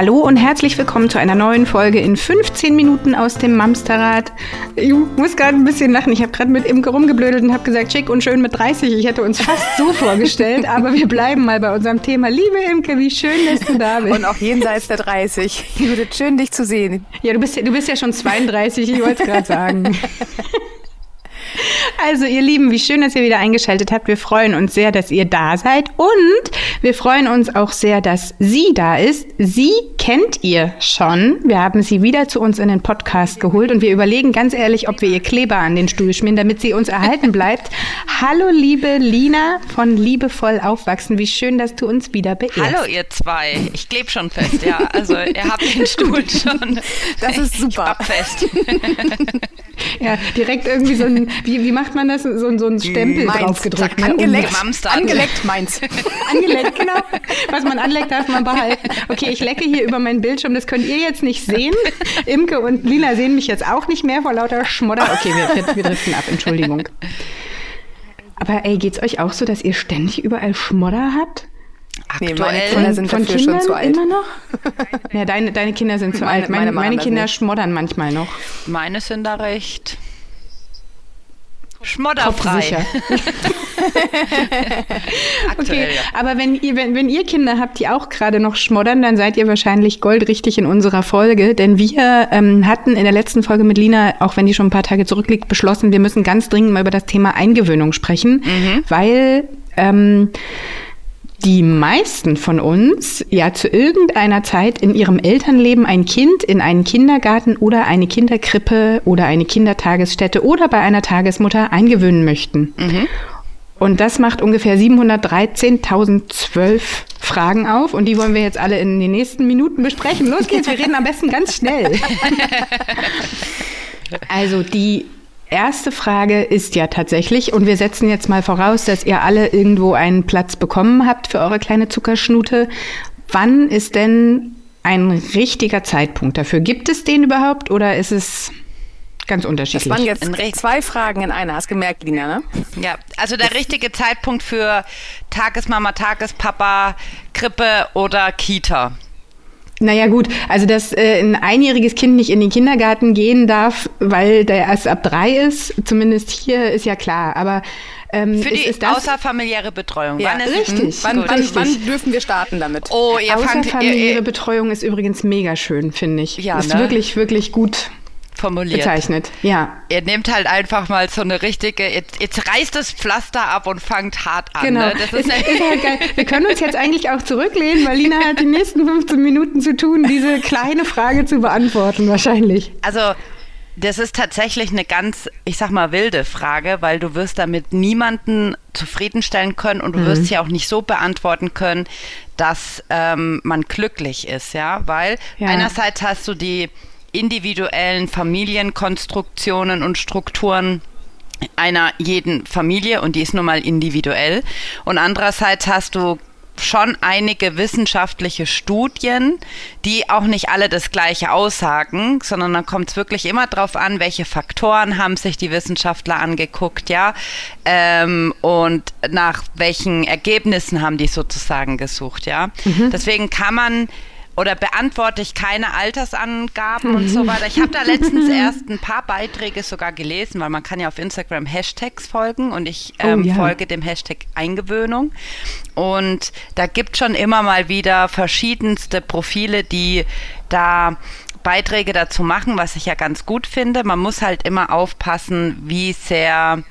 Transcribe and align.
Hallo 0.00 0.16
und 0.20 0.38
herzlich 0.38 0.78
willkommen 0.78 1.10
zu 1.10 1.18
einer 1.18 1.34
neuen 1.34 1.66
Folge 1.66 2.00
in 2.00 2.16
15 2.16 2.74
Minuten 2.74 3.14
aus 3.14 3.34
dem 3.34 3.54
Mamsterrad. 3.54 4.32
Ich 4.74 4.94
muss 4.94 5.36
gerade 5.36 5.58
ein 5.58 5.64
bisschen 5.64 5.92
lachen. 5.92 6.10
Ich 6.10 6.22
habe 6.22 6.32
gerade 6.32 6.50
mit 6.50 6.64
Imke 6.64 6.88
rumgeblödelt 6.88 7.42
und 7.42 7.52
habe 7.52 7.64
gesagt, 7.64 7.92
schick 7.92 8.08
und 8.08 8.24
schön 8.24 8.40
mit 8.40 8.58
30. 8.58 8.94
Ich 8.94 9.06
hätte 9.06 9.22
uns 9.22 9.42
fast 9.42 9.76
so 9.76 9.92
vorgestellt, 9.92 10.66
aber 10.74 10.94
wir 10.94 11.06
bleiben 11.06 11.44
mal 11.44 11.60
bei 11.60 11.74
unserem 11.74 12.00
Thema. 12.00 12.28
Liebe 12.30 12.56
Imke, 12.70 12.96
wie 12.96 13.10
schön, 13.10 13.44
dass 13.52 13.60
du 13.60 13.76
da 13.76 14.00
bist. 14.00 14.16
Und 14.16 14.24
auch 14.24 14.36
jenseits 14.36 14.88
der 14.88 14.96
30. 14.96 15.76
Judith, 15.76 16.16
schön 16.16 16.38
dich 16.38 16.50
zu 16.50 16.64
sehen. 16.64 17.04
Ja, 17.20 17.34
du 17.34 17.38
bist, 17.38 17.58
du 17.58 17.70
bist 17.70 17.86
ja 17.86 17.94
schon 17.94 18.14
32, 18.14 18.90
ich 18.90 19.02
wollte 19.02 19.22
es 19.22 19.28
gerade 19.28 19.46
sagen. 19.46 19.98
Also 22.02 22.24
ihr 22.24 22.40
Lieben, 22.40 22.70
wie 22.70 22.78
schön, 22.78 23.02
dass 23.02 23.14
ihr 23.14 23.22
wieder 23.22 23.38
eingeschaltet 23.38 23.92
habt. 23.92 24.08
Wir 24.08 24.16
freuen 24.16 24.54
uns 24.54 24.74
sehr, 24.74 24.90
dass 24.90 25.10
ihr 25.10 25.26
da 25.26 25.56
seid 25.56 25.88
und 25.96 26.50
wir 26.80 26.94
freuen 26.94 27.28
uns 27.28 27.54
auch 27.54 27.72
sehr, 27.72 28.00
dass 28.00 28.34
sie 28.38 28.72
da 28.74 28.96
ist. 28.96 29.26
Sie 29.38 29.72
kennt 29.98 30.42
ihr 30.42 30.72
schon. 30.80 31.38
Wir 31.44 31.58
haben 31.58 31.82
sie 31.82 32.02
wieder 32.02 32.26
zu 32.26 32.40
uns 32.40 32.58
in 32.58 32.68
den 32.68 32.80
Podcast 32.80 33.38
geholt 33.38 33.70
und 33.70 33.82
wir 33.82 33.92
überlegen 33.92 34.32
ganz 34.32 34.54
ehrlich, 34.54 34.88
ob 34.88 35.02
wir 35.02 35.08
ihr 35.10 35.20
Kleber 35.20 35.56
an 35.56 35.76
den 35.76 35.88
Stuhl 35.88 36.14
schmieren, 36.14 36.36
damit 36.36 36.60
sie 36.60 36.72
uns 36.72 36.88
erhalten 36.88 37.32
bleibt. 37.32 37.70
Hallo 38.20 38.48
liebe 38.50 38.96
Lina 38.98 39.60
von 39.74 39.96
Liebevoll 39.96 40.60
Aufwachsen. 40.62 41.18
Wie 41.18 41.26
schön, 41.26 41.58
dass 41.58 41.74
du 41.74 41.86
uns 41.86 42.14
wieder 42.14 42.34
beehrst. 42.34 42.58
Hallo 42.58 42.86
ihr 42.86 43.08
zwei. 43.10 43.58
Ich 43.74 43.88
klebe 43.88 44.10
schon 44.10 44.30
fest, 44.30 44.64
ja. 44.64 44.78
Also 44.92 45.14
ihr 45.14 45.44
habt 45.44 45.74
den 45.74 45.86
Stuhl 45.86 46.24
schon. 46.28 46.80
Das 47.20 47.36
ist 47.36 47.58
super. 47.58 47.96
Ich 48.00 48.06
fest. 48.06 48.46
Ja, 50.00 50.16
direkt 50.36 50.66
irgendwie 50.66 50.94
so 50.94 51.04
ein, 51.04 51.30
wie, 51.44 51.62
wie 51.64 51.72
macht 51.72 51.94
man 51.94 52.08
das? 52.08 52.22
So, 52.22 52.46
ein 52.46 52.58
so 52.58 52.66
ein 52.66 52.80
Stempel 52.80 53.24
Meins. 53.24 53.38
draufgedrückt. 53.40 53.98
ne? 53.98 54.06
Angeleckt, 54.10 54.52
Mamster. 54.52 54.92
angeleckt 54.92 55.44
meins. 55.44 55.80
Angeleckt, 56.30 56.78
genau. 56.78 56.94
Was 57.50 57.64
man 57.64 57.78
anleckt, 57.78 58.10
darf 58.10 58.28
man 58.28 58.44
behalten. 58.44 58.88
Okay, 59.08 59.30
ich 59.30 59.40
lecke 59.40 59.64
hier 59.64 59.82
über 59.84 59.98
meinen 59.98 60.20
Bildschirm. 60.20 60.54
Das 60.54 60.66
könnt 60.66 60.84
ihr 60.86 60.98
jetzt 60.98 61.22
nicht 61.22 61.44
sehen. 61.44 61.74
Imke 62.26 62.60
und 62.60 62.84
Lina 62.84 63.14
sehen 63.14 63.34
mich 63.34 63.46
jetzt 63.46 63.66
auch 63.66 63.88
nicht 63.88 64.04
mehr 64.04 64.22
vor 64.22 64.32
lauter 64.32 64.64
Schmodder. 64.64 65.04
Okay, 65.14 65.32
wir, 65.34 65.76
wir 65.76 65.82
driften 65.82 66.14
ab. 66.14 66.24
Entschuldigung. 66.30 66.88
Aber 68.36 68.64
ey, 68.64 68.78
geht's 68.78 69.02
euch 69.02 69.18
auch 69.20 69.32
so, 69.32 69.44
dass 69.44 69.62
ihr 69.62 69.74
ständig 69.74 70.24
überall 70.24 70.54
Schmodder 70.54 71.12
habt? 71.18 71.46
Nee, 72.20 72.34
meine 72.34 72.40
Aktuell 72.44 72.70
Kinder 72.74 72.94
sind 72.94 73.10
Von 73.10 73.20
dafür 73.26 73.36
Kindern 73.36 73.58
schon 73.58 73.66
zu 73.66 73.74
alt. 73.74 73.96
immer 73.96 74.06
noch? 74.06 74.24
Ja, 75.12 75.24
deine, 75.24 75.52
deine 75.52 75.72
Kinder 75.74 75.98
sind 75.98 76.14
zu 76.16 76.24
Meine- 76.24 76.42
alt. 76.42 76.48
Meine, 76.50 76.72
meine 76.72 76.90
meine 76.90 77.02
Kinder 77.02 77.28
schmoddern 77.28 77.72
manchmal 77.72 78.12
noch. 78.12 78.28
Meine 78.66 79.00
sind 79.00 79.24
da 79.24 79.34
recht 79.34 79.98
schmodderfrei. 81.82 82.86
Okay, 85.58 85.86
ja. 85.94 86.18
aber 86.18 86.38
wenn 86.38 86.54
ihr, 86.54 86.76
wenn, 86.76 86.94
wenn 86.94 87.08
ihr 87.08 87.24
Kinder 87.24 87.58
habt, 87.58 87.78
die 87.78 87.88
auch 87.88 88.08
gerade 88.10 88.40
noch 88.40 88.56
schmoddern, 88.56 89.00
dann 89.02 89.16
seid 89.16 89.36
ihr 89.36 89.46
wahrscheinlich 89.46 90.00
goldrichtig 90.00 90.58
in 90.58 90.66
unserer 90.66 91.02
Folge. 91.02 91.54
Denn 91.54 91.78
wir 91.78 92.28
ähm, 92.30 92.66
hatten 92.66 92.94
in 92.94 93.04
der 93.04 93.12
letzten 93.12 93.42
Folge 93.42 93.64
mit 93.64 93.78
Lina, 93.78 94.14
auch 94.20 94.36
wenn 94.36 94.46
die 94.46 94.54
schon 94.54 94.66
ein 94.66 94.70
paar 94.70 94.82
Tage 94.82 95.06
zurückliegt, 95.06 95.48
beschlossen, 95.48 95.92
wir 95.92 96.00
müssen 96.00 96.22
ganz 96.22 96.48
dringend 96.48 96.72
mal 96.72 96.80
über 96.80 96.90
das 96.90 97.06
Thema 97.06 97.34
Eingewöhnung 97.34 97.92
sprechen, 97.92 98.42
weil 98.88 99.48
ähm, 99.76 100.30
die 101.44 101.62
meisten 101.62 102.36
von 102.36 102.58
uns 102.60 103.24
ja 103.30 103.52
zu 103.52 103.68
irgendeiner 103.68 104.42
Zeit 104.42 104.80
in 104.82 104.94
ihrem 104.94 105.18
Elternleben 105.18 105.86
ein 105.86 106.04
Kind 106.04 106.42
in 106.42 106.60
einen 106.60 106.84
Kindergarten 106.84 107.56
oder 107.56 107.86
eine 107.86 108.06
Kinderkrippe 108.06 109.00
oder 109.04 109.24
eine 109.24 109.46
Kindertagesstätte 109.46 110.44
oder 110.44 110.68
bei 110.68 110.80
einer 110.80 111.02
Tagesmutter 111.02 111.72
eingewöhnen 111.72 112.24
möchten. 112.24 112.74
Und 113.78 114.00
das 114.00 114.18
macht 114.18 114.42
ungefähr 114.42 114.76
713.012 114.76 116.80
Fragen 117.18 117.66
auf 117.66 117.94
und 117.94 118.04
die 118.04 118.18
wollen 118.18 118.34
wir 118.34 118.42
jetzt 118.42 118.58
alle 118.58 118.78
in 118.78 119.00
den 119.00 119.10
nächsten 119.10 119.46
Minuten 119.46 119.82
besprechen. 119.82 120.28
Los 120.28 120.46
geht's, 120.46 120.68
wir 120.68 120.78
reden 120.78 120.94
am 120.94 121.04
besten 121.04 121.30
ganz 121.30 121.56
schnell. 121.56 121.98
Also 124.28 124.64
die 124.64 125.06
erste 125.50 125.92
Frage 125.92 126.42
ist 126.42 126.74
ja 126.74 126.86
tatsächlich, 126.86 127.52
und 127.52 127.66
wir 127.66 127.76
setzen 127.76 128.08
jetzt 128.08 128.28
mal 128.28 128.42
voraus, 128.42 128.84
dass 128.84 129.04
ihr 129.04 129.22
alle 129.22 129.48
irgendwo 129.48 129.94
einen 129.94 130.24
Platz 130.26 130.56
bekommen 130.56 131.06
habt 131.06 131.26
für 131.28 131.38
eure 131.40 131.58
kleine 131.58 131.88
Zuckerschnute. 131.88 132.68
Wann 133.28 133.68
ist 133.68 133.94
denn 133.94 134.56
ein 134.82 135.10
richtiger 135.34 135.82
Zeitpunkt 135.84 136.38
dafür? 136.38 136.60
Gibt 136.60 136.88
es 136.88 137.04
den 137.04 137.24
überhaupt 137.24 137.70
oder 137.70 137.96
ist 137.96 138.12
es 138.12 138.50
ganz 139.26 139.42
Das 139.42 139.50
unterschiedlich? 139.50 139.90
waren 139.90 140.02
jetzt 140.04 140.24
In 140.24 140.34
Recht. 140.34 140.56
zwei 140.56 140.82
Fragen 140.82 141.22
in 141.22 141.30
einer. 141.30 141.54
Hast 141.54 141.68
gemerkt, 141.68 142.02
Lina, 142.02 142.26
ne? 142.38 142.42
Ja, 142.80 142.96
also 143.16 143.36
der 143.36 143.54
richtige 143.54 143.92
Zeitpunkt 143.92 144.42
für 144.42 144.84
Tagesmama, 145.30 145.92
Tagespapa, 145.92 146.96
Krippe 147.34 147.86
oder 147.94 148.32
Kita. 148.32 148.92
Naja 149.82 150.08
gut, 150.08 150.28
also 150.48 150.66
dass 150.66 150.92
äh, 150.92 151.20
ein 151.20 151.34
einjähriges 151.34 151.94
Kind 151.94 152.14
nicht 152.14 152.28
in 152.28 152.38
den 152.40 152.50
Kindergarten 152.50 153.14
gehen 153.14 153.46
darf, 153.46 153.88
weil 153.98 154.44
der 154.44 154.58
erst 154.58 154.86
ab 154.86 155.02
drei 155.02 155.30
ist, 155.30 155.72
zumindest 155.86 156.30
hier 156.30 156.70
ist 156.70 156.84
ja 156.84 156.96
klar. 156.96 157.34
Aber 157.34 157.62
ähm, 158.12 158.42
Für 158.42 158.50
die 158.50 158.60
ist, 158.60 158.66
ist 158.66 158.82
das 158.82 158.98
außerfamiliäre 158.98 159.72
Betreuung. 159.72 160.18
Ja, 160.18 160.32
Wann 160.34 160.40
ist 160.40 160.54
richtig. 160.54 160.88
Es? 160.88 161.04
Wann, 161.04 161.24
wann, 161.26 161.38
Richtig. 161.38 161.54
wann 161.54 161.84
dürfen 161.86 162.12
wir 162.12 162.20
starten 162.20 162.60
damit? 162.60 162.90
Oh, 162.90 163.16
ihr 163.18 163.32
fangt 163.38 163.54
ihr, 163.54 163.60
außerfamiliäre 163.60 164.18
ihr, 164.18 164.22
Betreuung 164.22 164.70
ist 164.70 164.82
übrigens 164.82 165.22
mega 165.22 165.56
schön, 165.56 165.92
finde 165.92 166.24
ich. 166.24 166.36
Ja, 166.36 166.58
ist 166.58 166.74
ne? 166.74 166.80
wirklich, 166.80 167.16
wirklich 167.16 167.50
gut 167.50 167.90
formuliert. 168.40 168.78
bezeichnet. 168.80 169.30
Ja. 169.42 169.82
Ihr 169.88 170.02
nehmt 170.02 170.32
halt 170.32 170.46
einfach 170.46 170.88
mal 170.88 171.08
so 171.08 171.20
eine 171.20 171.42
richtige, 171.42 171.86
jetzt, 171.88 172.20
jetzt 172.20 172.48
reißt 172.48 172.74
das 172.74 172.90
Pflaster 172.92 173.42
ab 173.48 173.66
und 173.66 173.80
fangt 173.80 174.24
hart 174.24 174.48
an. 174.54 174.62
Genau. 174.64 174.86
Ne? 174.86 174.94
Das 174.98 175.12
ist, 175.12 175.30
eine, 175.30 175.42
ist 175.46 175.60
halt 175.62 175.82
geil. 175.82 175.98
Wir 176.14 176.24
können 176.24 176.46
uns 176.46 176.60
jetzt 176.60 176.76
eigentlich 176.76 177.10
auch 177.10 177.22
zurücklehnen, 177.22 177.86
weil 177.86 177.98
Lina 177.98 178.16
hat 178.24 178.40
die 178.40 178.46
nächsten 178.46 178.86
15 178.86 179.22
Minuten 179.22 179.60
zu 179.60 179.76
tun, 179.76 180.04
diese 180.08 180.40
kleine 180.40 180.84
Frage 180.84 181.24
zu 181.24 181.38
beantworten, 181.40 182.08
wahrscheinlich. 182.08 182.72
Also, 182.82 183.00
das 183.76 183.98
ist 183.98 184.14
tatsächlich 184.16 184.70
eine 184.70 184.84
ganz, 184.84 185.30
ich 185.44 185.56
sag 185.56 185.70
mal, 185.70 185.90
wilde 185.92 186.24
Frage, 186.24 186.78
weil 186.80 186.98
du 186.98 187.14
wirst 187.14 187.38
damit 187.38 187.72
niemanden 187.72 188.56
zufriedenstellen 188.74 189.56
können 189.56 189.80
und 189.80 189.94
du 189.94 190.04
wirst 190.04 190.26
sie 190.26 190.36
auch 190.38 190.48
nicht 190.48 190.68
so 190.68 190.82
beantworten 190.82 191.54
können, 191.54 191.86
dass 192.36 192.82
ähm, 192.90 193.40
man 193.42 193.62
glücklich 193.62 194.28
ist, 194.28 194.52
ja, 194.54 194.82
weil 194.86 195.18
Ja. 195.38 195.48
einerseits 195.48 196.02
hast 196.02 196.26
du 196.28 196.34
die 196.34 196.68
individuellen 197.12 198.08
Familienkonstruktionen 198.08 199.82
und 199.82 199.98
Strukturen 199.98 200.80
einer 201.56 201.92
jeden 201.98 202.46
Familie 202.46 203.00
und 203.00 203.16
die 203.16 203.22
ist 203.22 203.34
nun 203.34 203.46
mal 203.46 203.64
individuell 203.64 204.42
und 204.84 204.98
andererseits 204.98 205.66
hast 205.66 205.94
du 205.94 206.18
schon 206.60 206.96
einige 207.00 207.56
wissenschaftliche 207.56 208.46
Studien, 208.46 209.38
die 209.84 210.08
auch 210.08 210.24
nicht 210.24 210.48
alle 210.48 210.68
das 210.68 210.90
gleiche 210.90 211.32
aussagen, 211.32 212.20
sondern 212.22 212.52
dann 212.52 212.66
kommt 212.66 212.90
es 212.90 212.96
wirklich 212.96 213.26
immer 213.26 213.46
darauf 213.46 213.76
an, 213.76 214.00
welche 214.00 214.24
Faktoren 214.24 214.98
haben 214.98 215.16
sich 215.16 215.36
die 215.36 215.50
Wissenschaftler 215.50 216.16
angeguckt, 216.16 216.90
ja, 216.90 217.14
ähm, 217.64 218.34
und 218.40 218.92
nach 219.08 219.42
welchen 219.54 220.04
Ergebnissen 220.04 220.82
haben 220.82 220.98
die 220.98 221.06
sozusagen 221.06 221.76
gesucht, 221.76 222.26
ja. 222.26 222.50
Deswegen 222.92 223.30
kann 223.30 223.54
man 223.54 223.88
oder 224.40 224.54
beantworte 224.54 225.20
ich 225.20 225.34
keine 225.34 225.74
Altersangaben 225.74 226.94
und 226.94 227.08
so 227.08 227.26
weiter. 227.26 227.46
Ich 227.46 227.60
habe 227.60 227.68
da 227.68 227.82
letztens 227.82 228.26
erst 228.30 228.70
ein 228.70 228.78
paar 228.78 229.02
Beiträge 229.02 229.62
sogar 229.62 229.92
gelesen, 229.92 230.40
weil 230.40 230.48
man 230.48 230.62
kann 230.62 230.80
ja 230.80 230.88
auf 230.88 230.98
Instagram 230.98 231.44
Hashtags 231.44 232.06
folgen 232.06 232.50
und 232.50 232.66
ich 232.66 232.94
ähm, 232.98 233.20
Oh, 233.20 233.26
ja. 233.26 233.34
folge 233.34 233.66
dem 233.66 233.82
Hashtag 233.82 234.24
Eingewöhnung. 234.34 235.12
Und 235.74 236.32
da 236.54 236.66
gibt 236.66 236.96
schon 236.96 237.14
immer 237.14 237.42
mal 237.42 237.68
wieder 237.68 238.08
verschiedenste 238.08 239.02
Profile, 239.02 239.62
die 239.62 240.06
da 240.48 240.96
Beiträge 241.42 241.92
dazu 241.92 242.22
machen, 242.22 242.56
was 242.56 242.76
ich 242.76 242.86
ja 242.86 242.94
ganz 242.94 243.26
gut 243.26 243.46
finde. 243.46 243.84
Man 243.84 243.98
muss 243.98 244.22
halt 244.22 244.44
immer 244.44 244.72
aufpassen, 244.72 245.58
wie 245.66 245.92
sehr 245.92 246.62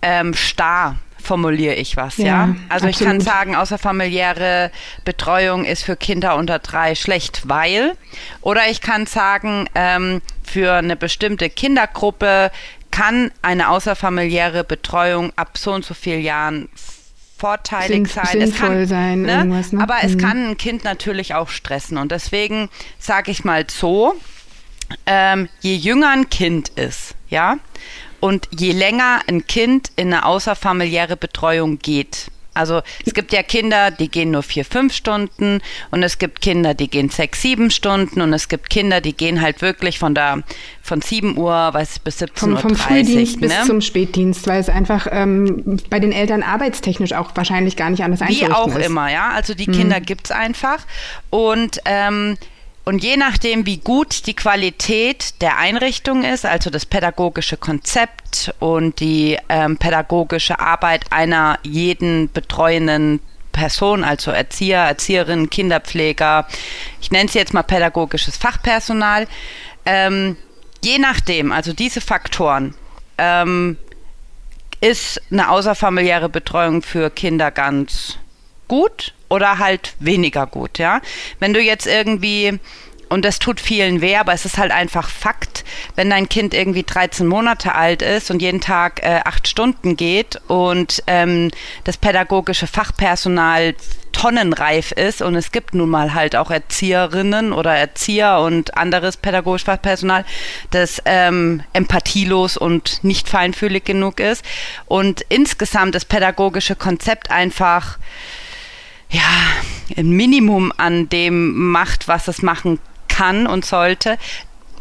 ähm, 0.00 0.32
starr 0.34 0.96
formuliere 1.22 1.74
ich 1.74 1.96
was, 1.96 2.16
ja. 2.16 2.24
Ja, 2.26 2.56
Also 2.68 2.86
ich 2.88 2.98
kann 2.98 3.16
absolut. 3.16 3.24
sagen, 3.24 3.56
außerfamiliäre 3.56 4.70
Betreuung 5.04 5.64
ist 5.64 5.82
für 5.84 5.96
Kinder 5.96 6.36
unter 6.36 6.58
drei 6.58 6.94
schlecht, 6.94 7.48
weil. 7.48 7.92
Oder 8.40 8.68
ich 8.70 8.80
kann 8.80 9.06
sagen, 9.06 9.68
ähm, 9.74 10.22
für 10.42 10.74
eine 10.74 10.96
bestimmte 10.96 11.50
Kindergruppe 11.50 12.50
kann 12.90 13.30
eine 13.42 13.68
außerfamiliäre 13.68 14.64
Betreuung 14.64 15.32
ab 15.36 15.56
so 15.58 15.72
und 15.72 15.84
so 15.84 15.94
vielen 15.94 16.22
Jahren 16.22 16.68
vorteilig 17.38 18.08
Sinn- 18.08 18.24
sein. 18.24 18.40
sinnvoll 18.40 18.86
sein, 18.86 19.28
irgendwas, 19.28 19.72
ne? 19.72 19.82
Aber 19.82 19.96
es 20.02 20.14
Mhm. 20.14 20.18
kann 20.18 20.48
ein 20.50 20.56
Kind 20.58 20.84
natürlich 20.84 21.34
auch 21.34 21.48
stressen. 21.48 21.96
Und 21.98 22.12
deswegen 22.12 22.68
sage 22.98 23.30
ich 23.30 23.44
mal 23.44 23.64
so, 23.70 24.14
ähm, 25.06 25.48
je 25.60 25.74
jünger 25.76 26.10
ein 26.10 26.28
Kind 26.28 26.70
ist, 26.70 27.14
ja, 27.28 27.56
und 28.20 28.48
je 28.56 28.72
länger 28.72 29.20
ein 29.26 29.46
Kind 29.46 29.90
in 29.96 30.12
eine 30.12 30.24
außerfamiliäre 30.24 31.16
Betreuung 31.16 31.78
geht. 31.78 32.30
Also 32.52 32.82
es 33.06 33.14
gibt 33.14 33.32
ja 33.32 33.42
Kinder, 33.42 33.90
die 33.90 34.10
gehen 34.10 34.32
nur 34.32 34.42
vier, 34.42 34.64
fünf 34.64 34.92
Stunden 34.92 35.60
und 35.90 36.02
es 36.02 36.18
gibt 36.18 36.40
Kinder, 36.40 36.74
die 36.74 36.88
gehen 36.88 37.08
sechs, 37.08 37.42
sieben 37.42 37.70
Stunden 37.70 38.20
und 38.20 38.32
es 38.32 38.48
gibt 38.48 38.70
Kinder, 38.70 39.00
die 39.00 39.12
gehen 39.12 39.40
halt 39.40 39.62
wirklich 39.62 39.98
von 39.98 40.14
der 40.14 40.42
von 40.82 41.00
7 41.00 41.38
Uhr 41.38 41.52
weiß, 41.72 42.00
bis 42.00 42.20
17.30 42.20 42.30
Vom, 42.34 42.52
Uhr. 42.52 42.58
vom 42.58 42.76
Frühdienst 42.76 43.40
bis 43.40 43.50
ne? 43.52 43.62
zum 43.66 43.80
Spätdienst, 43.80 44.46
weil 44.48 44.60
es 44.60 44.68
einfach 44.68 45.06
ähm, 45.10 45.78
bei 45.88 46.00
den 46.00 46.10
Eltern 46.10 46.42
arbeitstechnisch 46.42 47.12
auch 47.12 47.30
wahrscheinlich 47.36 47.76
gar 47.76 47.90
nicht 47.90 48.02
anders 48.02 48.20
Wie 48.20 48.24
einzurichten 48.24 48.54
auch 48.54 48.68
ist. 48.68 48.74
Mhm. 48.74 48.82
immer, 48.82 49.12
ja. 49.12 49.30
Also 49.30 49.54
die 49.54 49.66
Kinder 49.66 50.00
gibt's 50.00 50.32
einfach. 50.32 50.80
Und 51.30 51.80
ähm, 51.84 52.36
und 52.84 53.04
je 53.04 53.16
nachdem, 53.16 53.66
wie 53.66 53.78
gut 53.78 54.26
die 54.26 54.34
Qualität 54.34 55.40
der 55.42 55.58
Einrichtung 55.58 56.24
ist, 56.24 56.46
also 56.46 56.70
das 56.70 56.86
pädagogische 56.86 57.56
Konzept 57.56 58.54
und 58.58 59.00
die 59.00 59.38
ähm, 59.48 59.76
pädagogische 59.76 60.58
Arbeit 60.58 61.12
einer 61.12 61.58
jeden 61.62 62.32
betreuenden 62.32 63.20
Person, 63.52 64.02
also 64.02 64.30
Erzieher, 64.30 64.80
Erzieherin, 64.80 65.50
Kinderpfleger, 65.50 66.46
ich 67.00 67.10
nenne 67.10 67.26
es 67.28 67.34
jetzt 67.34 67.52
mal 67.52 67.62
pädagogisches 67.62 68.36
Fachpersonal, 68.36 69.26
ähm, 69.84 70.36
je 70.82 70.98
nachdem, 70.98 71.52
also 71.52 71.72
diese 71.72 72.00
Faktoren, 72.00 72.74
ähm, 73.18 73.76
ist 74.80 75.20
eine 75.30 75.50
außerfamiliäre 75.50 76.30
Betreuung 76.30 76.80
für 76.80 77.10
Kinder 77.10 77.50
ganz 77.50 78.16
gut 78.66 79.12
oder 79.30 79.58
halt 79.58 79.94
weniger 79.98 80.46
gut, 80.46 80.78
ja. 80.78 81.00
Wenn 81.38 81.54
du 81.54 81.60
jetzt 81.60 81.86
irgendwie 81.86 82.58
und 83.10 83.24
das 83.24 83.40
tut 83.40 83.60
vielen 83.60 84.00
weh, 84.00 84.16
aber 84.16 84.32
es 84.32 84.44
ist 84.44 84.56
halt 84.56 84.70
einfach 84.70 85.08
Fakt, 85.08 85.64
wenn 85.96 86.10
dein 86.10 86.28
Kind 86.28 86.54
irgendwie 86.54 86.84
13 86.84 87.26
Monate 87.26 87.74
alt 87.74 88.02
ist 88.02 88.30
und 88.30 88.40
jeden 88.40 88.60
Tag 88.60 89.02
äh, 89.02 89.20
acht 89.24 89.48
Stunden 89.48 89.96
geht 89.96 90.40
und 90.46 91.02
ähm, 91.08 91.50
das 91.82 91.96
pädagogische 91.96 92.68
Fachpersonal 92.68 93.74
tonnenreif 94.12 94.92
ist 94.92 95.22
und 95.22 95.34
es 95.34 95.50
gibt 95.50 95.74
nun 95.74 95.88
mal 95.88 96.14
halt 96.14 96.36
auch 96.36 96.50
Erzieherinnen 96.52 97.52
oder 97.52 97.74
Erzieher 97.74 98.38
und 98.38 98.76
anderes 98.76 99.16
pädagogisches 99.16 99.66
Fachpersonal, 99.66 100.24
das 100.70 101.02
ähm, 101.04 101.64
empathielos 101.72 102.56
und 102.56 103.02
nicht 103.02 103.28
feinfühlig 103.28 103.84
genug 103.84 104.20
ist 104.20 104.44
und 104.86 105.22
insgesamt 105.28 105.96
das 105.96 106.04
pädagogische 106.04 106.76
Konzept 106.76 107.30
einfach 107.30 107.98
ja, 109.10 109.22
ein 109.96 110.10
Minimum 110.10 110.72
an 110.76 111.08
dem 111.08 111.70
macht, 111.70 112.08
was 112.08 112.28
es 112.28 112.42
machen 112.42 112.78
kann 113.08 113.46
und 113.46 113.64
sollte, 113.64 114.18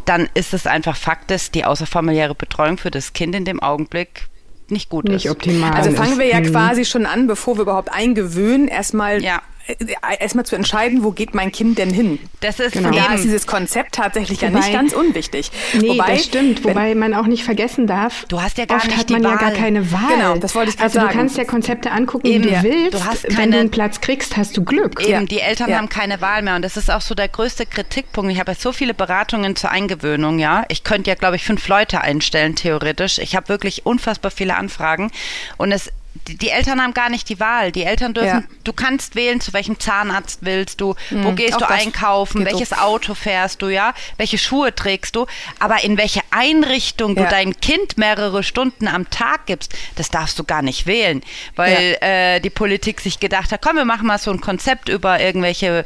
dann 0.05 0.29
ist 0.33 0.53
es 0.53 0.65
einfach 0.65 0.95
Fakt, 0.95 1.29
dass 1.31 1.51
die 1.51 1.65
außerfamiliäre 1.65 2.35
Betreuung 2.35 2.77
für 2.77 2.91
das 2.91 3.13
Kind 3.13 3.35
in 3.35 3.45
dem 3.45 3.61
Augenblick 3.61 4.27
nicht 4.69 4.89
gut 4.89 5.05
nicht 5.05 5.25
ist. 5.25 5.31
optimal. 5.31 5.73
Also 5.73 5.91
fangen 5.91 6.17
wir 6.19 6.27
ja 6.27 6.39
ist. 6.39 6.51
quasi 6.51 6.85
schon 6.85 7.05
an, 7.05 7.27
bevor 7.27 7.57
wir 7.57 7.63
überhaupt 7.63 7.91
eingewöhnen, 7.91 8.67
erstmal 8.67 9.23
Ja. 9.23 9.41
Äh, 9.67 9.75
erstmal 10.19 10.45
zu 10.45 10.55
entscheiden, 10.55 11.03
wo 11.03 11.11
geht 11.11 11.35
mein 11.35 11.51
Kind 11.51 11.77
denn 11.77 11.91
hin? 11.93 12.19
Das 12.39 12.59
ist 12.59 12.73
Genau. 12.73 12.91
Da 12.91 13.13
ist 13.13 13.23
dieses 13.23 13.45
Konzept 13.47 13.95
tatsächlich 13.95 14.41
ja 14.41 14.49
Wobei- 14.49 14.59
nicht 14.59 14.73
ganz 14.73 14.93
unwichtig. 14.93 15.51
Nee, 15.73 15.89
Wobei, 15.89 16.13
das 16.15 16.25
stimmt. 16.25 16.63
wenn- 16.63 16.71
Wobei 16.71 16.95
man 16.95 17.13
auch 17.13 17.25
nicht 17.27 17.43
vergessen 17.43 17.85
darf, 17.87 18.25
Du 18.27 18.41
hast 18.41 18.57
ja 18.57 18.65
gar 18.65 18.77
oft 18.77 18.87
nicht 18.87 18.97
hat 18.97 19.09
man 19.09 19.23
ja 19.23 19.35
gar 19.35 19.51
keine 19.51 19.91
Wahl. 19.91 20.01
Genau, 20.09 20.35
das 20.37 20.55
wollte 20.55 20.69
ich 20.71 20.77
gerade 20.77 20.85
Also 20.85 20.99
sagen. 20.99 21.11
du 21.11 21.17
kannst 21.17 21.37
ja 21.37 21.43
Konzepte 21.45 21.91
angucken, 21.91 22.27
Eben, 22.27 22.43
wie 22.45 22.49
ja. 22.49 22.61
du 22.61 22.69
willst. 22.69 22.93
Du 22.93 23.05
hast 23.05 23.23
Wenn 23.23 23.35
keine- 23.35 23.51
du 23.51 23.59
einen 23.59 23.71
Platz 23.71 24.01
kriegst, 24.01 24.37
hast 24.37 24.55
du 24.57 24.63
Glück. 24.63 25.01
Eben, 25.01 25.09
Ja. 25.11 25.21
die 25.23 25.39
Eltern 25.39 25.69
Ja. 25.69 25.77
haben 25.77 25.89
keine 25.89 26.21
Wahl 26.21 26.41
mehr 26.41 26.55
und 26.55 26.61
das 26.63 26.77
ist 26.77 26.89
auch 26.89 27.01
so 27.01 27.13
der 27.15 27.27
größte 27.27 27.65
Kritikpunkt. 27.65 28.31
Ich 28.31 28.39
habe 28.39 28.51
jetzt 28.51 28.61
so 28.61 28.71
viele 28.71 28.93
Beratungen 28.93 29.55
zur 29.55 29.71
Eingewöhnung, 29.71 30.39
ja. 30.39 30.65
Ich 30.69 30.83
könnte 30.83 31.09
ja, 31.09 31.15
glaube 31.15 31.35
ich, 31.35 31.43
fünf 31.43 31.67
Leute 31.67 32.01
einstellen, 32.01 32.55
theoretisch. 32.55 33.19
Ich 33.19 33.35
habe 33.35 33.49
wirklich 33.49 33.85
unfassbar 33.85 34.31
viele 34.31 34.55
Anfragen 34.55 35.11
und 35.57 35.71
es 35.71 35.89
die, 36.27 36.37
die 36.37 36.49
Eltern 36.49 36.81
haben 36.81 36.93
gar 36.93 37.09
nicht 37.09 37.29
die 37.29 37.39
Wahl. 37.39 37.71
Die 37.71 37.83
Eltern 37.83 38.13
dürfen, 38.13 38.27
Ja. 38.27 38.43
du 38.63 38.73
kannst 38.73 39.15
wählen, 39.15 39.39
zu 39.41 39.53
welchem 39.53 39.79
Zahnarzt 39.79 40.39
willst 40.41 40.81
du, 40.81 40.95
wo 41.11 41.31
gehst 41.33 41.53
auch 41.55 41.59
du 41.59 41.69
einkaufen, 41.69 42.45
welches 42.45 42.73
Auto 42.73 43.13
fährst 43.13 43.61
du, 43.61 43.67
ja, 43.69 43.93
welche 44.17 44.37
Schuhe 44.37 44.73
trägst 44.73 45.15
du, 45.15 45.27
aber 45.59 45.83
in 45.83 45.97
welche 45.97 46.21
Einrichtung 46.31 47.15
du 47.15 47.23
Ja. 47.23 47.29
dein 47.29 47.59
Kind 47.59 47.97
mehrere 47.97 48.43
Stunden 48.43 48.87
am 48.87 49.09
Tag 49.09 49.45
gibst, 49.45 49.73
das 49.95 50.09
darfst 50.09 50.37
du 50.39 50.43
gar 50.43 50.61
nicht 50.61 50.87
wählen, 50.87 51.21
weil 51.55 51.97
äh, 52.01 52.39
die 52.41 52.49
Politik 52.49 53.01
sich 53.01 53.19
gedacht 53.19 53.51
hat, 53.51 53.61
komm, 53.61 53.75
wir 53.77 53.85
machen 53.85 54.07
mal 54.07 54.17
so 54.17 54.31
ein 54.31 54.41
Konzept 54.41 54.89
über 54.89 55.19
irgendwelche, 55.19 55.85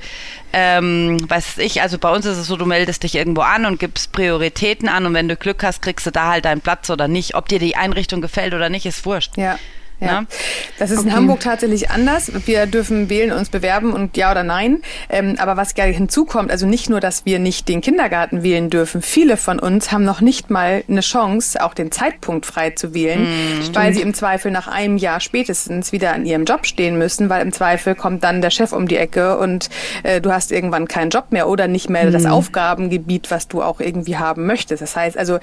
ähm, 0.52 1.30
weiß 1.30 1.58
ich, 1.60 1.82
also 1.82 1.98
bei 1.98 2.10
uns 2.10 2.26
ist 2.26 2.38
es 2.38 2.48
so, 2.48 2.56
du 2.58 2.66
meldest 2.66 3.04
dich 3.04 3.16
irgendwo 3.16 3.42
an 3.42 3.66
und 3.66 3.80
gibst 3.80 4.12
Prioritäten 4.12 4.88
an 4.90 5.06
und 5.06 5.14
wenn 5.14 5.28
du 5.28 5.36
Glück 5.36 5.64
hast, 5.64 5.82
kriegst 5.82 6.06
du 6.06 6.12
da 6.12 6.28
halt 6.32 6.46
deinen 6.46 6.62
Platz 6.62 6.90
oder 6.90 7.08
nicht. 7.08 7.36
Ob 7.36 7.48
dir 7.50 7.60
die 7.60 7.76
Einrichtung 7.76 8.22
gefällt 8.22 8.54
oder 8.54 8.70
nicht, 8.70 8.86
ist 8.86 9.06
wurscht. 9.06 9.32
Ja. 9.38 9.58
Ja. 10.00 10.22
Ne? 10.22 10.28
Das 10.80 10.92
ist 10.92 11.00
in 11.02 11.08
Okay. 11.08 11.16
Hamburg 11.16 11.40
tatsächlich 11.40 11.90
anders. 11.90 12.32
Wir 12.46 12.66
dürfen 12.66 13.10
wählen, 13.10 13.32
uns 13.32 13.50
bewerben 13.50 13.94
und 13.94 14.18
ja 14.18 14.32
oder 14.32 14.44
nein. 14.44 14.82
Ähm, 15.10 15.36
aber 15.40 15.56
was 15.58 15.74
ja 15.78 15.86
hinzukommt, 15.86 16.52
also 16.52 16.66
nicht 16.66 16.90
nur, 16.90 17.00
dass 17.00 17.26
wir 17.26 17.40
nicht 17.40 17.70
den 17.70 17.82
Kindergarten 17.82 18.44
wählen 18.44 18.70
dürfen. 18.70 19.02
Viele 19.02 19.38
von 19.38 19.60
uns 19.60 19.92
haben 19.92 20.04
noch 20.04 20.20
nicht 20.22 20.50
mal 20.50 20.84
eine 20.90 21.02
Chance, 21.02 21.64
auch 21.64 21.74
den 21.74 21.92
Zeitpunkt 21.92 22.46
frei 22.46 22.72
zu 22.72 22.94
wählen, 22.94 23.22
Mhm. 23.24 23.76
weil 23.76 23.94
sie 23.94 24.02
im 24.02 24.14
Zweifel 24.14 24.52
nach 24.52 24.68
einem 24.68 24.98
Jahr 24.98 25.20
spätestens 25.20 25.92
wieder 25.92 26.14
an 26.14 26.26
ihrem 26.26 26.44
Job 26.46 26.66
stehen 26.66 26.98
müssen, 26.98 27.30
weil 27.30 27.42
im 27.42 27.54
Zweifel 27.54 27.96
kommt 27.96 28.24
dann 28.24 28.42
der 28.42 28.50
Chef 28.50 28.74
um 28.74 28.88
die 28.88 28.98
Ecke 28.98 29.38
und 29.38 29.70
äh, 30.04 30.20
du 30.20 30.32
hast 30.34 30.52
irgendwann 30.52 30.88
keinen 30.88 31.12
Job 31.12 31.28
mehr 31.32 31.48
oder 31.48 31.68
nicht 31.68 31.90
mehr 31.90 32.06
Mhm. 32.06 32.12
das 32.12 32.26
Aufgabengebiet, 32.26 33.32
was 33.32 33.48
du 33.48 33.62
auch 33.62 33.80
irgendwie 33.80 34.18
haben 34.18 34.46
möchtest. 34.46 34.82
Das 34.82 34.96
heißt 34.96 35.18
also, 35.18 35.40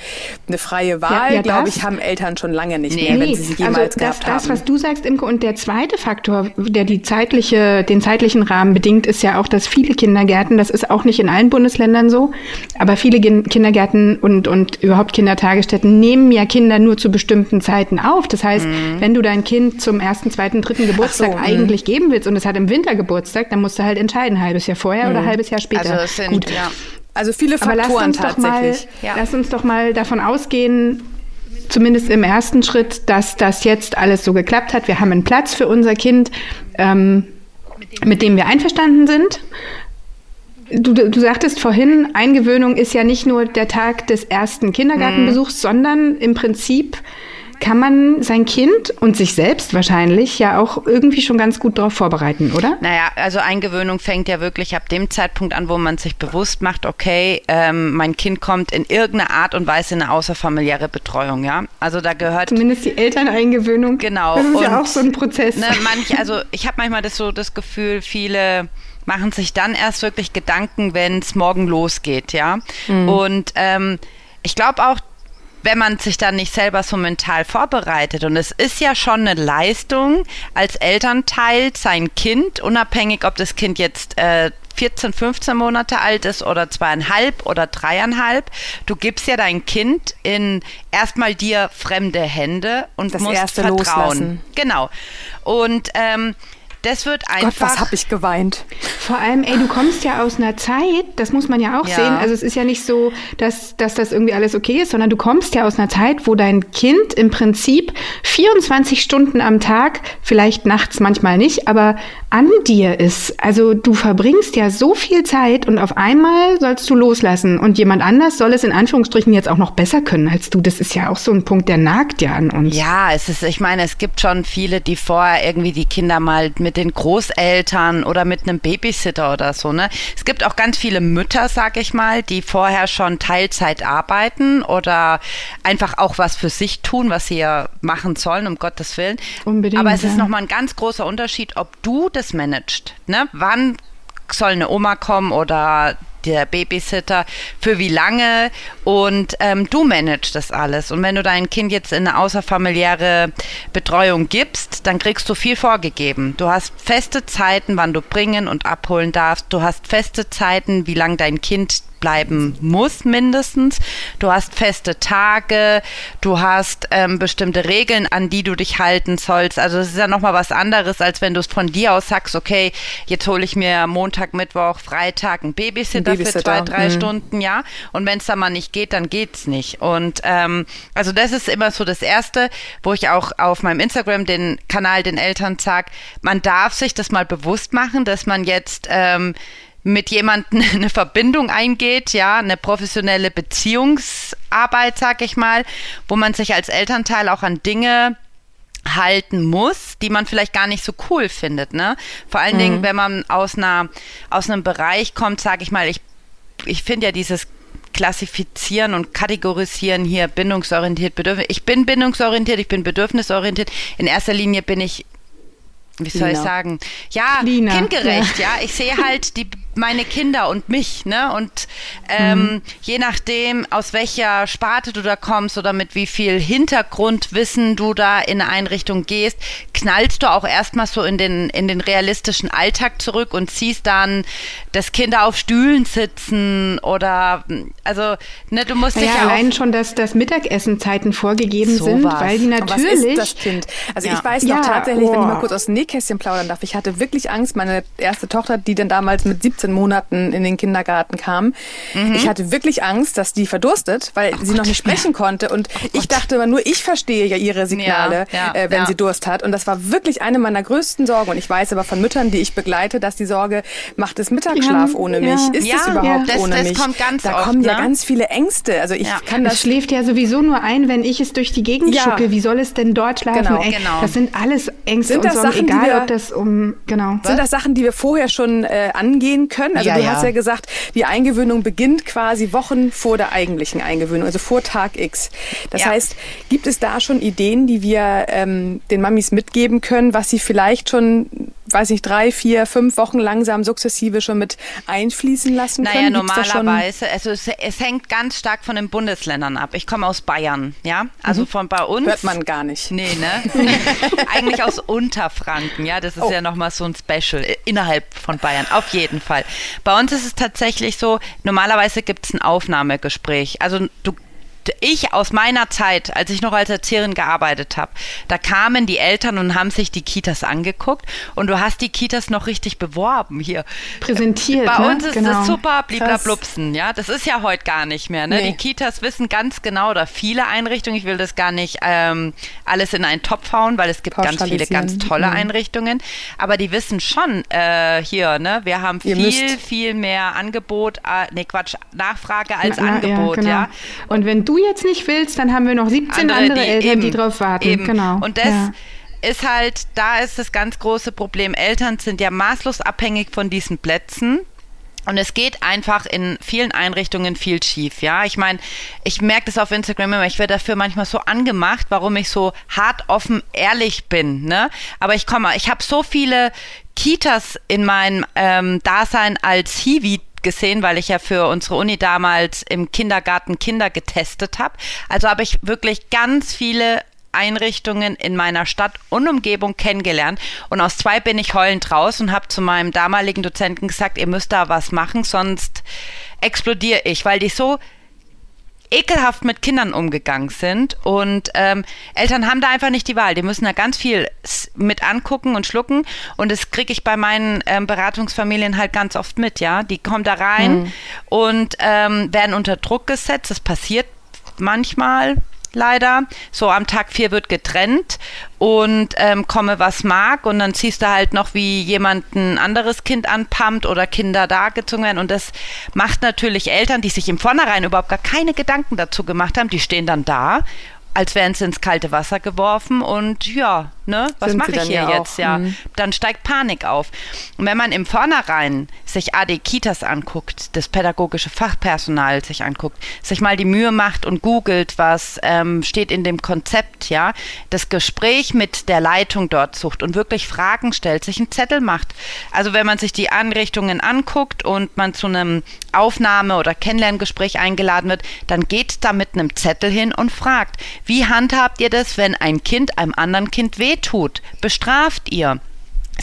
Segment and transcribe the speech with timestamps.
[0.48, 3.10] eine freie Wahl, ja, glaube das- ich, haben Eltern schon lange nicht Nee.
[3.12, 4.39] mehr, wenn sie sie jemals also das, gehabt das, haben.
[4.48, 9.06] Was du sagst, Imke, und der zweite Faktor, der die zeitliche, den zeitlichen Rahmen bedingt,
[9.06, 12.32] ist ja auch, dass viele Kindergärten, das ist auch nicht in allen Bundesländern so,
[12.78, 18.28] aber viele Kindergärten und, und überhaupt Kindertagesstätten nehmen ja Kinder nur zu bestimmten Zeiten auf.
[18.28, 18.66] Das heißt,
[18.98, 21.44] wenn du dein Kind zum ersten, zweiten, dritten Geburtstag mhm.
[21.44, 24.66] eigentlich geben willst und es hat im Winter Geburtstag, dann musst du halt entscheiden, halbes
[24.66, 26.00] Jahr vorher oder ein halbes Jahr später.
[26.00, 26.50] Also sind, Gut.
[26.50, 26.70] ja.
[27.14, 28.88] Also viele Aber lass Faktoren uns doch mal, tatsächlich.
[29.02, 29.14] Ja.
[29.16, 31.02] lass uns doch mal davon ausgehen,
[31.70, 34.88] zumindest im ersten Schritt, dass das jetzt alles so geklappt hat.
[34.88, 36.30] Wir haben einen Platz für unser Kind,
[36.76, 37.24] ähm,
[38.04, 39.40] mit dem wir einverstanden sind.
[40.72, 46.16] Du, du sagtest vorhin, Eingewöhnung ist ja nicht nur der Tag des ersten Kindergartenbesuchs, sondern
[46.18, 46.96] im Prinzip
[47.60, 51.92] kann man sein Kind und sich selbst wahrscheinlich ja auch irgendwie schon ganz gut darauf
[51.92, 52.78] vorbereiten, oder?
[52.80, 56.86] Naja, also Eingewöhnung fängt ja wirklich ab dem Zeitpunkt an, wo man sich bewusst macht,
[56.86, 61.64] okay, ähm, mein Kind kommt in irgendeiner Art und Weise in eine außerfamiliäre Betreuung, ja.
[61.78, 63.98] Also da gehört Zumindest die Elterneingewöhnung.
[63.98, 64.36] Genau.
[64.36, 65.56] Das ist ja Und, auch so ein Prozess.
[65.56, 68.68] Ne, manch, also ich habe manchmal das so das Gefühl, viele
[69.04, 72.58] machen sich dann erst wirklich Gedanken, wenn es morgen losgeht, ja.
[72.88, 73.98] Und ähm,
[74.42, 74.98] ich glaube auch,
[75.62, 78.24] wenn man sich dann nicht selber so mental vorbereitet.
[78.24, 80.24] Und es ist ja schon eine Leistung
[80.54, 86.42] als Elternteil, sein Kind, unabhängig, ob das Kind jetzt äh, 14, 15 Monate alt ist
[86.42, 88.50] oder zweieinhalb oder dreieinhalb.
[88.86, 93.78] Du gibst ja dein Kind in erstmal dir fremde Hände und Das musst erste vertrauen.
[93.78, 94.40] Loslassen.
[94.54, 94.88] Genau.
[95.44, 96.34] Und ähm,
[96.82, 97.60] das wird Gott, einfach.
[97.72, 98.64] was hab ich geweint.
[98.98, 101.96] Vor allem, ey, du kommst ja aus einer Zeit, das muss man ja auch Ja.
[101.96, 102.12] sehen.
[102.18, 105.16] Also es ist ja nicht so, dass, dass das irgendwie alles okay ist, sondern du
[105.16, 110.66] kommst ja aus einer Zeit, wo dein Kind im Prinzip 24 Stunden am Tag, vielleicht
[110.66, 111.96] nachts manchmal nicht, aber
[112.30, 113.42] an dir ist.
[113.42, 118.02] Also du verbringst ja so viel Zeit und auf einmal sollst du loslassen und jemand
[118.02, 120.60] anders soll es in Anführungsstrichen jetzt auch noch besser können als du.
[120.60, 122.76] Das ist ja auch so ein Punkt, der nagt ja an uns.
[122.76, 126.52] Ja, es ist, ich meine, es gibt schon viele, die vorher irgendwie die Kinder mal
[126.58, 129.88] mit den Großeltern oder mit einem Babysitter oder so, ne?
[130.16, 135.20] Es gibt auch ganz viele Mütter, sag ich mal, die vorher schon Teilzeit arbeiten oder
[135.62, 139.16] einfach auch was für sich tun, was sie ja machen sollen, um Gottes Willen.
[139.44, 140.18] Unbedingt, Aber es ist ja.
[140.18, 143.28] nochmal ein ganz großer Unterschied, ob du das managst, ne?
[143.32, 143.76] Wann
[144.32, 147.26] soll eine Oma kommen oder der Babysitter,
[147.60, 148.50] für wie lange
[148.84, 150.90] und ähm, du managst das alles.
[150.90, 153.32] Und wenn du dein Kind jetzt in eine außerfamiliäre
[153.72, 156.34] Betreuung gibst, dann kriegst du viel vorgegeben.
[156.36, 159.46] Du hast feste Zeiten, wann du bringen und abholen darfst.
[159.50, 163.78] Du hast feste Zeiten, wie lange dein Kind bleiben muss mindestens.
[164.18, 165.82] Du hast feste Tage,
[166.20, 169.58] du hast ähm, bestimmte Regeln, an die du dich halten sollst.
[169.58, 172.34] Also es ist ja nochmal was anderes, als wenn du es von dir aus sagst,
[172.34, 172.72] okay,
[173.06, 176.38] jetzt hole ich mir Montag, Mittwoch, Freitag einen Babysitter, Babysitter.
[176.38, 176.92] für zwei, drei mhm.
[176.92, 177.62] Stunden, ja.
[177.92, 179.80] Und wenn es dann mal nicht geht, dann geht's nicht.
[179.80, 182.50] Und ähm, also das ist immer so das Erste,
[182.82, 185.90] wo ich auch auf meinem Instagram den Kanal den Eltern sage,
[186.22, 189.34] man darf sich das mal bewusst machen, dass man jetzt ähm,
[189.82, 195.64] mit jemandem eine Verbindung eingeht, ja, eine professionelle Beziehungsarbeit, sag ich mal,
[196.08, 198.16] wo man sich als Elternteil auch an Dinge
[198.88, 201.96] halten muss, die man vielleicht gar nicht so cool findet, ne?
[202.28, 202.60] Vor allen mhm.
[202.60, 203.90] Dingen, wenn man aus einer
[204.30, 206.00] aus einem Bereich kommt, sag ich mal, ich
[206.64, 207.46] ich finde ja dieses
[207.92, 211.46] Klassifizieren und Kategorisieren hier bindungsorientiert, bedürfnis.
[211.48, 213.70] Ich bin bindungsorientiert, ich bin bedürfnisorientiert.
[213.98, 215.04] In erster Linie bin ich
[215.98, 216.32] wie soll Lina.
[216.32, 216.78] ich sagen?
[217.10, 217.76] Ja, Lina.
[217.76, 218.56] kindgerecht, ja.
[218.56, 218.64] ja.
[218.64, 221.32] Ich sehe halt die meine Kinder und mich, ne?
[221.34, 221.66] Und
[222.08, 222.62] ähm, mhm.
[222.82, 228.20] je nachdem, aus welcher Sparte du da kommst oder mit wie viel Hintergrundwissen du da
[228.20, 229.38] in eine Einrichtung gehst,
[229.74, 234.24] knallst du auch erstmal so in den, in den realistischen Alltag zurück und siehst dann,
[234.72, 237.44] dass Kinder auf Stühlen sitzen oder
[237.82, 238.16] also,
[238.50, 242.20] ne, du musst ja, dich ja allein schon, dass das Mittagessenzeiten vorgegeben so sind, was.
[242.20, 242.84] weil die natürlich.
[242.84, 243.66] was ist das Kind?
[243.94, 244.14] Also ja.
[244.14, 245.12] ich weiß noch ja, tatsächlich, oh.
[245.12, 245.40] wenn ich mal oh.
[245.40, 248.88] kurz aus dem Nähkästchen plaudern darf, ich hatte wirklich Angst, meine erste Tochter, die dann
[248.88, 251.54] damals mit 17 18 Monaten in den Kindergarten kam.
[251.94, 252.14] Mhm.
[252.14, 255.16] Ich hatte wirklich Angst, dass die verdurstet, weil oh sie Gott, noch nicht sprechen ja.
[255.16, 255.48] konnte.
[255.48, 258.86] Und oh ich dachte immer, nur ich verstehe ja ihre Signale, ja, ja, äh, wenn
[258.86, 259.42] sie Durst hat.
[259.42, 261.30] Und das war wirklich eine meiner größten Sorgen.
[261.30, 263.62] Und ich weiß aber von Müttern, die ich begleite, dass die Sorge,
[263.96, 265.40] macht es Mittagsschlaf ohne mich?
[265.52, 266.78] Ist es überhaupt das, ohne das mich?
[266.78, 267.82] Kommt ganz da oft, kommen ja ne?
[267.82, 268.80] ganz viele Ängste.
[268.80, 269.54] Also ich kann das.
[269.54, 272.30] Es schläft ja sowieso nur ein, wenn ich es durch die Gegend schucke.
[272.30, 273.42] Wie soll es denn dort schlafen?
[273.42, 274.00] Genau, Ey, genau.
[274.00, 277.18] Das sind alles Ängste sind und Sorgen, Sachen, egal wir, ob das um genau.
[277.24, 279.76] Sind das Sachen, die wir vorher schon äh, angehen können?
[279.76, 284.38] Also du hast ja gesagt, die Eingewöhnung beginnt quasi Wochen vor der eigentlichen Eingewöhnung, also
[284.38, 285.30] vor Tag X.
[285.70, 285.88] Das ja.
[285.88, 286.16] heißt,
[286.48, 290.88] gibt es da schon Ideen, die wir ähm, den Mamis mitgeben können, was sie vielleicht
[290.88, 296.12] schon weiß nicht, drei, vier, fünf Wochen langsam sukzessive schon mit einfließen lassen können?
[296.12, 299.70] Naja, normalerweise, also es, es, hängt ganz stark von den Bundesländern ab.
[299.74, 301.46] Ich komme aus Bayern, ja, also mhm.
[301.46, 302.06] von bei uns.
[302.06, 302.90] Hört man gar nicht.
[302.90, 303.42] Nee, ne?
[304.34, 306.30] Eigentlich aus Unterfranken, ja, das ist oh.
[306.30, 309.44] ja nochmal so ein Special äh, innerhalb von Bayern, auf jeden Fall.
[309.84, 313.62] Bei uns ist es tatsächlich so, normalerweise gibt es ein Aufnahmegespräch.
[313.62, 314.14] Also du
[314.80, 317.92] ich aus meiner Zeit, als ich noch als Erzieherin gearbeitet habe,
[318.28, 322.30] da kamen die Eltern und haben sich die Kitas angeguckt und du hast die Kitas
[322.30, 323.64] noch richtig beworben hier.
[324.00, 324.66] Präsentiert.
[324.66, 324.88] Bei ne?
[324.88, 325.32] uns ist genau.
[325.32, 326.92] das super, bliblablupsen, ja.
[326.92, 328.26] Das ist ja heute gar nicht mehr.
[328.26, 328.36] Ne?
[328.36, 328.50] Nee.
[328.50, 332.32] Die Kitas wissen ganz genau, oder viele Einrichtungen, ich will das gar nicht ähm,
[332.64, 335.36] alles in einen Topf hauen, weil es gibt ganz viele ganz tolle mhm.
[335.36, 336.02] Einrichtungen,
[336.38, 339.60] aber die wissen schon äh, hier, ne, wir haben Ihr viel, müsst.
[339.60, 343.48] viel mehr Angebot, äh, nee Quatsch, Nachfrage als na, Angebot, ja, genau.
[343.48, 343.68] ja.
[344.08, 346.90] Und wenn du jetzt nicht willst, dann haben wir noch 17 andere, andere die Eltern,
[346.90, 347.68] eben, die drauf warten.
[347.68, 347.84] Eben.
[347.84, 348.18] Genau.
[348.20, 348.72] Und das ja.
[349.22, 351.54] ist halt, da ist das ganz große Problem.
[351.54, 354.40] Eltern sind ja maßlos abhängig von diesen Plätzen.
[355.06, 358.24] Und es geht einfach in vielen Einrichtungen viel schief, ja.
[358.24, 358.58] Ich meine,
[359.02, 362.52] ich merke das auf Instagram immer, ich werde dafür manchmal so angemacht, warum ich so
[362.68, 364.68] hart offen ehrlich bin, ne?
[364.98, 366.52] Aber ich komme, ich habe so viele
[366.96, 372.62] Kitas in meinem ähm, Dasein als Hiwi gesehen, weil ich ja für unsere Uni damals
[372.68, 374.74] im Kindergarten Kinder getestet habe.
[375.08, 380.96] Also habe ich wirklich ganz viele Einrichtungen in meiner Stadt und Umgebung kennengelernt und aus
[380.96, 384.68] zwei bin ich heulend raus und habe zu meinem damaligen Dozenten gesagt, ihr müsst da
[384.68, 385.84] was machen, sonst
[386.40, 387.78] explodiere ich, weil die so
[388.90, 390.96] ekelhaft mit Kindern umgegangen sind.
[391.04, 393.34] Und ähm, Eltern haben da einfach nicht die Wahl.
[393.34, 394.28] Die müssen da ganz viel
[394.74, 396.04] mit angucken und schlucken.
[396.36, 399.82] Und das kriege ich bei meinen ähm, Beratungsfamilien halt ganz oft mit, ja.
[399.82, 400.92] Die kommen da rein mhm.
[401.28, 403.50] und ähm, werden unter Druck gesetzt.
[403.50, 404.06] Das passiert
[404.58, 405.36] manchmal,
[405.72, 406.22] leider.
[406.50, 408.18] So am Tag vier wird getrennt
[408.58, 410.46] und ähm, komme was mag.
[410.46, 414.68] Und dann siehst du halt noch, wie jemand ein anderes Kind anpumpt oder Kinder da
[414.68, 415.18] gezogen werden.
[415.18, 415.52] Und das
[415.94, 419.80] macht natürlich Eltern, die sich im Vornherein überhaupt gar keine Gedanken dazu gemacht haben, die
[419.80, 420.60] stehen dann da,
[421.14, 423.02] als wären sie ins kalte Wasser geworfen.
[423.02, 425.38] Und ja, ne, was mache ich hier ja jetzt?
[425.38, 425.74] Ja, mhm.
[425.96, 427.10] dann steigt Panik auf.
[427.56, 433.40] Und wenn man im Vornherein sich AD Kitas anguckt, das pädagogische Fachpersonal sich anguckt, sich
[433.40, 437.32] mal die Mühe macht und googelt, was ähm, steht in dem Konzept, ja,
[437.70, 442.14] das Gespräch mit der Leitung dort sucht und wirklich Fragen stellt, sich einen Zettel macht.
[442.52, 448.10] Also wenn man sich die Anrichtungen anguckt und man zu einem Aufnahme- oder Kennenlerngespräch eingeladen
[448.10, 452.34] wird, dann geht da mit einem Zettel hin und fragt, wie handhabt ihr das, wenn
[452.34, 454.42] ein Kind einem anderen Kind wehtut?
[454.60, 455.60] Bestraft ihr?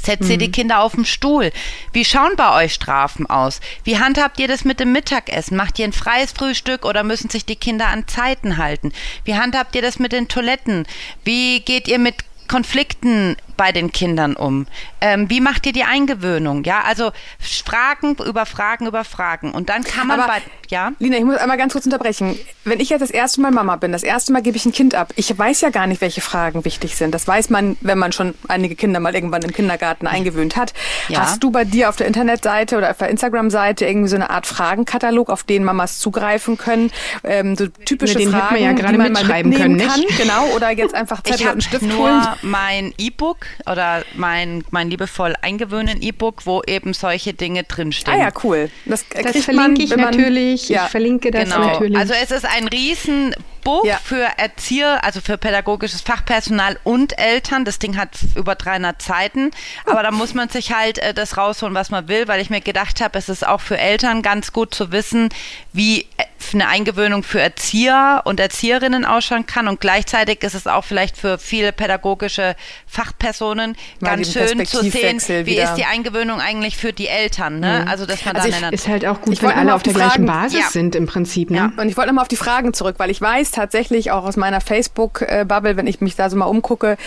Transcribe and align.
Setzt 0.02 0.30
ihr 0.30 0.38
die 0.38 0.48
mhm. 0.48 0.52
Kinder 0.52 0.82
auf 0.82 0.94
den 0.94 1.06
Stuhl? 1.06 1.52
Wie 1.92 2.06
schauen 2.06 2.34
bei 2.38 2.64
euch 2.64 2.74
Strafen 2.74 3.26
aus? 3.26 3.60
Wie 3.84 3.98
handhabt 3.98 4.40
ihr 4.40 4.48
das 4.48 4.64
mit 4.64 4.80
dem 4.80 4.92
Mittagessen? 4.92 5.58
Macht 5.58 5.80
ihr 5.80 5.86
ein 5.86 5.94
freies 5.94 6.32
Frühstück 6.32 6.86
oder 6.86 7.04
müssen 7.04 7.30
sich 7.30 7.46
die 7.46 7.56
Kinder 7.56 7.88
an 7.88 8.08
Zeiten 8.08 8.58
halten? 8.58 8.94
Wie 9.26 9.36
handhabt 9.36 9.76
ihr 9.76 9.82
das 9.82 9.98
mit 9.98 10.12
den 10.12 10.28
Toiletten? 10.28 10.86
Wie 11.24 11.62
geht 11.62 11.88
ihr 11.88 12.00
mit 12.00 12.16
Konflikten 12.48 13.36
bei 13.58 13.72
den 13.72 13.92
Kindern 13.92 14.36
um? 14.36 14.68
Ähm, 15.02 15.30
wie 15.30 15.42
macht 15.42 15.66
ihr 15.66 15.74
die 15.74 15.84
Eingewöhnung? 15.84 16.64
Ja, 16.64 16.82
also 16.82 17.12
Fragen 17.40 18.16
über 18.26 18.46
Fragen 18.46 18.88
über 18.88 19.04
Fragen. 19.04 19.52
Und 19.52 19.70
dann 19.70 19.84
kann 19.84 20.08
man 20.08 20.20
Aber, 20.20 20.34
bei, 20.34 20.42
ja? 20.70 20.92
Lina, 21.00 21.18
ich 21.18 21.26
muss 21.26 21.38
einmal 21.38 21.58
ganz 21.58 21.74
kurz 21.74 21.86
unterbrechen. 21.86 22.38
Wenn 22.64 22.80
ich 22.80 22.90
jetzt 22.90 23.02
das 23.02 23.12
erste 23.12 23.42
Mal 23.42 23.52
Mama 23.52 23.76
bin, 23.76 23.92
das 23.92 24.04
erste 24.04 24.32
Mal 24.32 24.42
gebe 24.42 24.58
ich 24.58 24.66
ein 24.66 24.72
Kind 24.72 24.96
ab. 24.96 25.14
Ich 25.16 25.38
weiß 25.38 25.62
ja 25.62 25.70
gar 25.70 25.88
nicht, 25.88 26.02
welche 26.02 26.22
Fragen 26.22 26.64
wichtig 26.66 26.96
sind. 26.96 27.14
Das 27.14 27.28
weiß 27.28 27.50
man, 27.50 27.78
wenn 27.82 27.98
man 27.98 28.12
schon 28.12 28.36
einige 28.48 28.76
Kinder 28.76 29.00
mal 29.00 29.16
irgendwann 29.16 29.42
im 29.42 29.52
Kindergarten 29.52 30.08
eingewöhnt 30.08 30.56
hat. 30.56 30.74
Ja. 31.08 31.22
Hast 31.22 31.44
du 31.44 31.52
bei 31.52 31.66
dir 31.66 31.90
auf 31.90 31.96
der 31.96 32.08
Internetseite 32.08 32.78
oder 32.78 32.92
auf 32.92 32.98
der 32.98 33.10
Instagram-Seite 33.10 33.86
irgendwie 33.86 34.10
so 34.10 34.16
eine 34.16 34.30
Art 34.30 34.46
Fragenkatalog, 34.46 35.30
auf 35.30 35.44
den 35.44 35.64
Mamas 35.64 36.00
zugreifen 36.00 36.58
können? 36.58 36.92
Ähm, 37.24 37.56
so 37.56 37.68
typische 37.68 38.18
den 38.18 38.32
Fragen, 38.32 38.58
ja 38.64 38.74
die 38.74 38.98
man 38.98 39.12
mitschreiben 39.12 39.52
mal 39.52 39.60
können, 39.60 39.80
kann. 39.80 40.04
Genau, 40.18 40.46
oder 40.56 40.72
jetzt 40.72 40.94
einfach 40.96 41.24
Zettel 41.24 41.50
und 41.50 41.64
Stift 41.64 41.84
nur 41.84 41.98
holen. 41.98 42.28
mein 42.42 42.94
E-Book 42.98 43.47
oder 43.66 44.04
mein, 44.16 44.64
mein 44.72 44.90
liebevoll 44.90 45.36
eingewöhnen 45.42 46.02
E-Book, 46.02 46.46
wo 46.46 46.62
eben 46.66 46.94
solche 46.94 47.34
Dinge 47.34 47.64
drinstehen. 47.64 48.20
Ah 48.20 48.26
ja, 48.26 48.30
cool. 48.44 48.70
Das, 48.86 49.06
das 49.10 49.44
verlinke 49.44 49.54
man, 49.54 49.76
ich 49.76 49.96
natürlich. 49.96 50.70
Ja. 50.70 50.86
Ich 50.86 50.92
verlinke 50.92 51.32
das 51.32 51.46
genau. 51.46 51.66
natürlich. 51.66 51.98
Also 51.98 52.14
es 52.14 52.32
ist 52.32 52.46
ein 52.46 52.68
riesen 52.68 53.36
Buch 53.68 53.84
ja. 53.84 53.98
für 54.02 54.24
Erzieher, 54.38 55.04
also 55.04 55.20
für 55.20 55.38
pädagogisches 55.38 56.00
Fachpersonal 56.00 56.80
und 56.86 57.20
Eltern. 57.20 57.66
Das 57.66 57.80
Ding 57.80 57.98
hat 57.98 58.12
über 58.36 58.56
300 58.56 59.02
Seiten, 59.02 59.52
aber 59.86 60.04
da 60.04 60.12
muss 60.12 60.34
man 60.34 60.48
sich 60.48 60.74
halt 60.74 61.00
äh, 61.00 61.14
das 61.14 61.36
rausholen, 61.36 61.76
was 61.76 61.90
man 61.90 62.08
will, 62.08 62.30
weil 62.30 62.40
ich 62.40 62.50
mir 62.50 62.62
gedacht 62.62 63.02
habe, 63.02 63.20
es 63.20 63.28
ist 63.28 63.46
auch 63.46 63.60
für 63.60 63.78
Eltern 63.78 64.22
ganz 64.22 64.54
gut 64.54 64.74
zu 64.74 64.94
wissen, 64.94 65.30
wie 65.74 66.04
äh, 66.16 66.24
eine 66.54 66.68
Eingewöhnung 66.68 67.24
für 67.24 67.42
Erzieher 67.42 68.22
und 68.26 68.40
Erzieherinnen 68.40 69.06
ausschauen 69.06 69.46
kann 69.46 69.68
und 69.68 69.82
gleichzeitig 69.82 70.44
ist 70.44 70.56
es 70.56 70.68
auch 70.68 70.84
vielleicht 70.84 71.18
für 71.18 71.38
viele 71.38 71.72
pädagogische 71.72 72.56
Fachpersonen 72.86 73.76
Mal 74.00 74.10
ganz 74.10 74.34
schön 74.34 74.66
zu 74.66 74.84
sehen, 74.84 75.22
wie 75.28 75.46
wieder. 75.46 75.64
ist 75.64 75.76
die 75.76 75.86
Eingewöhnung 75.86 76.40
eigentlich 76.40 76.78
für 76.78 76.94
die 76.94 77.08
Eltern. 77.08 77.60
Ne? 77.60 77.82
Mhm. 77.82 77.88
Also 77.88 78.06
dass 78.06 78.24
man 78.26 78.36
also 78.36 78.50
dann 78.50 78.74
ist 78.74 78.88
halt 78.88 79.06
auch 79.06 79.22
gut, 79.22 79.42
wenn 79.42 79.52
alle 79.52 79.74
auf 79.74 79.84
der 79.84 79.94
Fragen, 79.94 80.26
gleichen 80.26 80.26
Basis 80.26 80.60
ja. 80.60 80.70
sind 80.70 80.96
im 80.96 81.08
Prinzip. 81.08 81.50
Ne? 81.50 81.58
Ja. 81.58 81.72
Und 81.82 81.90
ich 81.90 81.98
wollte 81.98 82.10
nochmal 82.10 82.24
auf 82.24 82.28
die 82.28 82.38
Fragen 82.38 82.74
zurück, 82.74 82.96
weil 82.98 83.10
ich 83.10 83.22
weiß 83.22 83.52
tatsächlich 83.52 84.12
auch 84.12 84.24
aus 84.24 84.38
meiner 84.38 84.62
Facebook-Bubble, 84.62 85.78
wenn 85.78 85.88
ich 85.88 86.02
mich 86.02 86.16
da 86.16 86.30
so 86.30 86.38
mal 86.38 86.46
umgucke, 86.46 86.98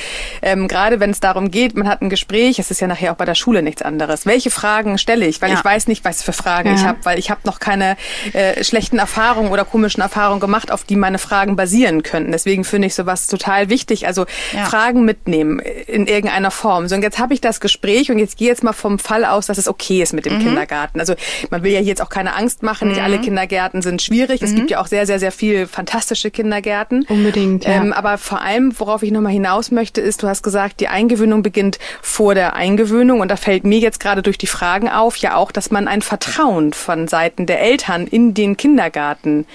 ähm, 0.42 0.68
gerade 0.68 1.00
wenn 1.00 1.10
es 1.10 1.20
darum 1.20 1.50
geht, 1.50 1.76
man 1.76 1.88
hat 1.88 2.02
ein 2.02 2.10
Gespräch, 2.10 2.58
es 2.58 2.70
ist 2.70 2.80
ja 2.80 2.86
nachher 2.86 3.12
auch 3.12 3.16
bei 3.16 3.24
der 3.24 3.34
Schule 3.34 3.62
nichts 3.62 3.82
anderes. 3.82 4.26
Welche 4.26 4.50
Fragen 4.50 4.98
stelle 4.98 5.26
ich? 5.26 5.40
Weil 5.40 5.50
ja. 5.50 5.58
ich 5.58 5.64
weiß 5.64 5.86
nicht, 5.86 6.04
was 6.04 6.22
für 6.22 6.32
Fragen 6.32 6.74
ich 6.74 6.84
habe, 6.84 6.98
weil 7.04 7.18
ich 7.18 7.30
habe 7.30 7.40
noch 7.44 7.58
keine 7.58 7.96
äh, 8.32 8.62
schlechten 8.64 8.98
Erfahrungen 8.98 9.19
Erfahrungen 9.20 9.52
oder 9.52 9.66
komischen 9.66 10.00
Erfahrungen 10.00 10.40
gemacht, 10.40 10.72
auf 10.72 10.84
die 10.84 10.96
meine 10.96 11.18
Fragen 11.18 11.54
basieren 11.54 12.02
könnten. 12.02 12.32
Deswegen 12.32 12.64
finde 12.64 12.86
ich 12.86 12.94
sowas 12.94 13.26
total 13.26 13.68
wichtig. 13.68 14.06
Also 14.06 14.24
ja. 14.54 14.64
Fragen 14.64 15.04
mitnehmen 15.04 15.58
in 15.58 16.06
irgendeiner 16.06 16.50
Form. 16.50 16.88
So, 16.88 16.94
und 16.94 17.02
jetzt 17.02 17.18
habe 17.18 17.34
ich 17.34 17.42
das 17.42 17.60
Gespräch 17.60 18.10
und 18.10 18.18
jetzt 18.18 18.38
gehe 18.38 18.48
jetzt 18.48 18.64
mal 18.64 18.72
vom 18.72 18.98
Fall 18.98 19.26
aus, 19.26 19.46
dass 19.46 19.58
es 19.58 19.68
okay 19.68 20.00
ist 20.00 20.14
mit 20.14 20.24
dem 20.24 20.38
mhm. 20.38 20.44
Kindergarten. 20.44 21.00
Also 21.00 21.14
man 21.50 21.62
will 21.62 21.70
ja 21.70 21.80
jetzt 21.80 22.00
auch 22.00 22.08
keine 22.08 22.34
Angst 22.34 22.62
machen. 22.62 22.88
Mhm. 22.88 22.94
Nicht 22.94 23.02
alle 23.02 23.18
Kindergärten 23.18 23.82
sind 23.82 24.00
schwierig. 24.00 24.40
Mhm. 24.40 24.46
Es 24.46 24.54
gibt 24.54 24.70
ja 24.70 24.80
auch 24.80 24.86
sehr, 24.86 25.04
sehr, 25.04 25.18
sehr 25.18 25.32
viel 25.32 25.66
fantastische 25.66 26.30
Kindergärten. 26.30 27.04
Unbedingt. 27.06 27.66
Ja. 27.66 27.72
Ähm, 27.72 27.92
aber 27.92 28.16
vor 28.16 28.40
allem, 28.40 28.72
worauf 28.78 29.02
ich 29.02 29.10
nochmal 29.10 29.32
hinaus 29.32 29.70
möchte, 29.70 30.00
ist, 30.00 30.22
du 30.22 30.28
hast 30.28 30.42
gesagt, 30.42 30.80
die 30.80 30.88
Eingewöhnung 30.88 31.42
beginnt 31.42 31.78
vor 32.00 32.34
der 32.34 32.54
Eingewöhnung. 32.54 33.20
Und 33.20 33.30
da 33.30 33.36
fällt 33.36 33.64
mir 33.64 33.80
jetzt 33.80 34.00
gerade 34.00 34.22
durch 34.22 34.38
die 34.38 34.46
Fragen 34.46 34.88
auf, 34.88 35.16
ja 35.16 35.36
auch, 35.36 35.52
dass 35.52 35.70
man 35.70 35.88
ein 35.88 36.00
Vertrauen 36.00 36.72
von 36.72 37.06
Seiten 37.06 37.44
der 37.44 37.60
Eltern 37.60 38.06
in 38.06 38.32
den 38.32 38.56
Kindergarten 38.56 39.09
Kindergarten 39.10 39.46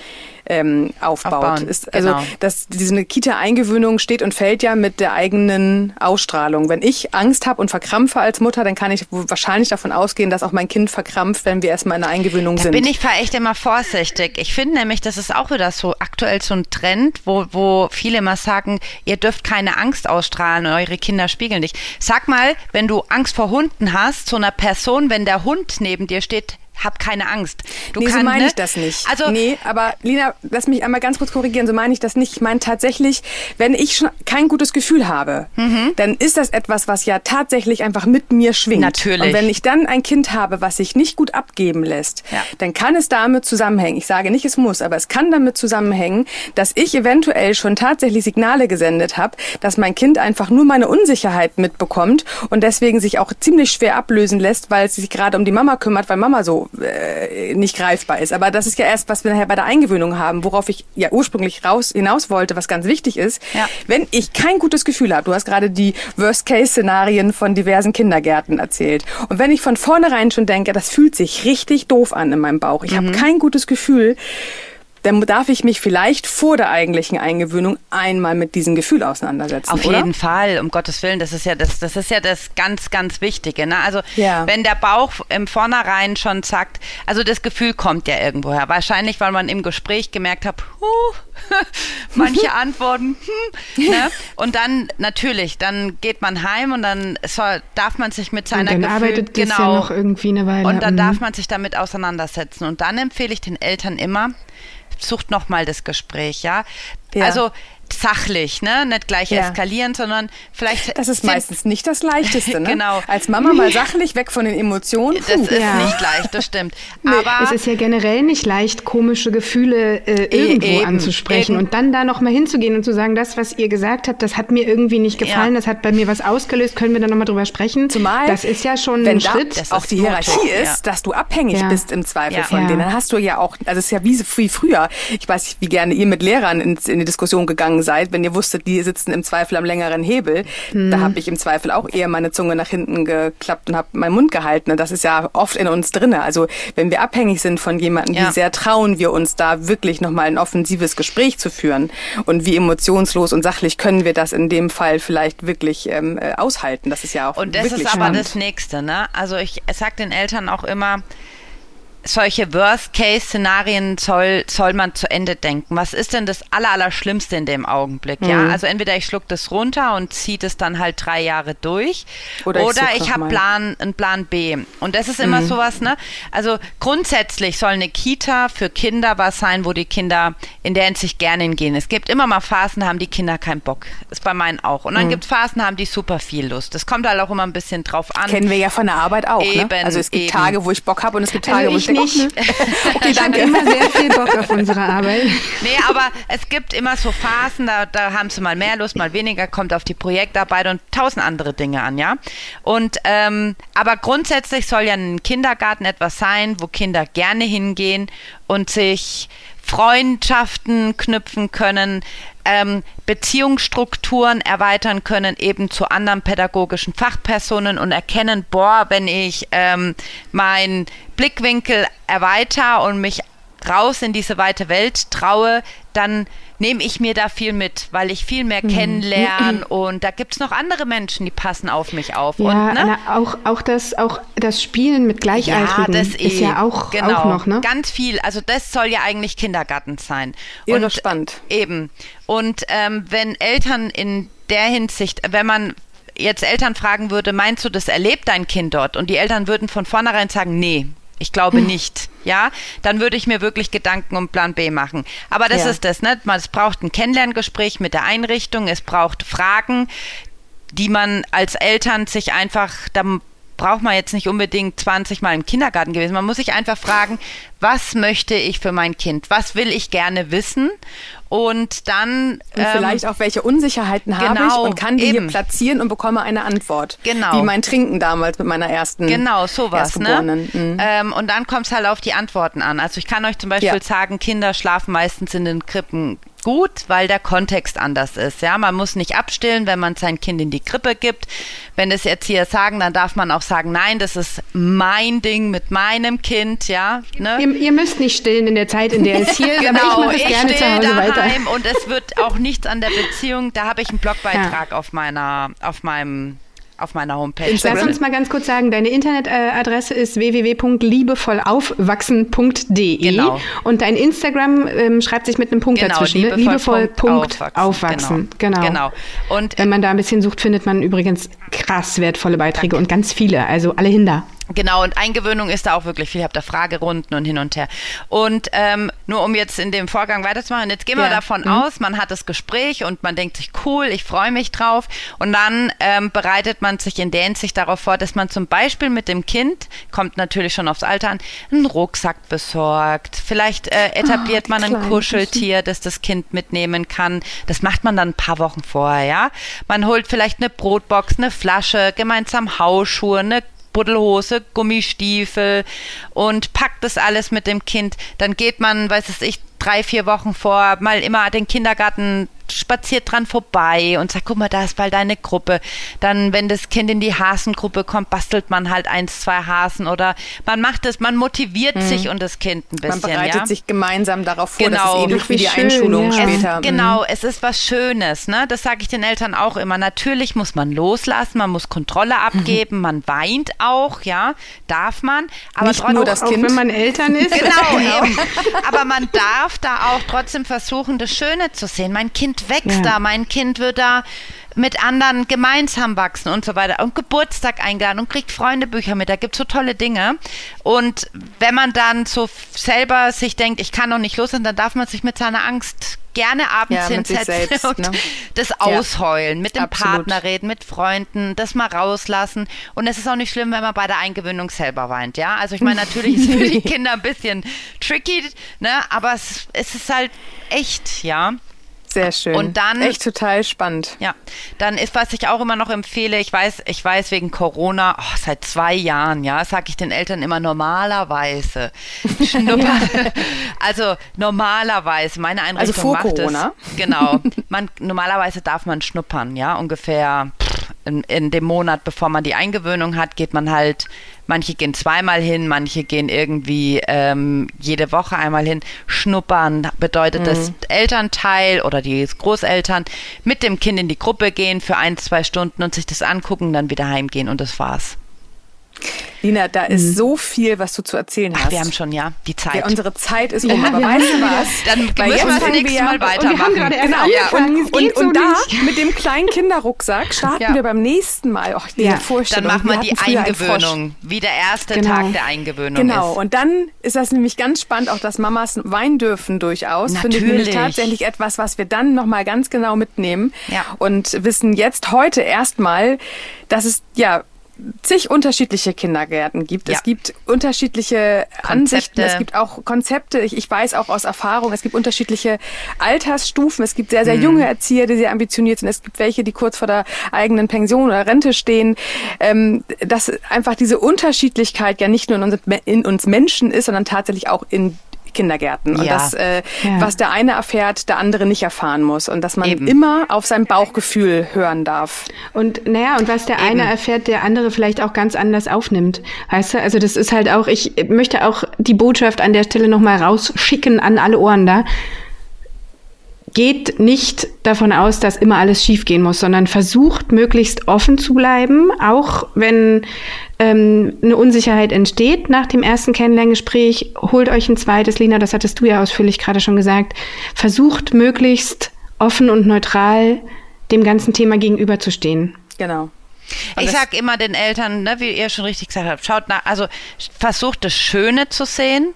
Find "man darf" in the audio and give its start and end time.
388.86-389.58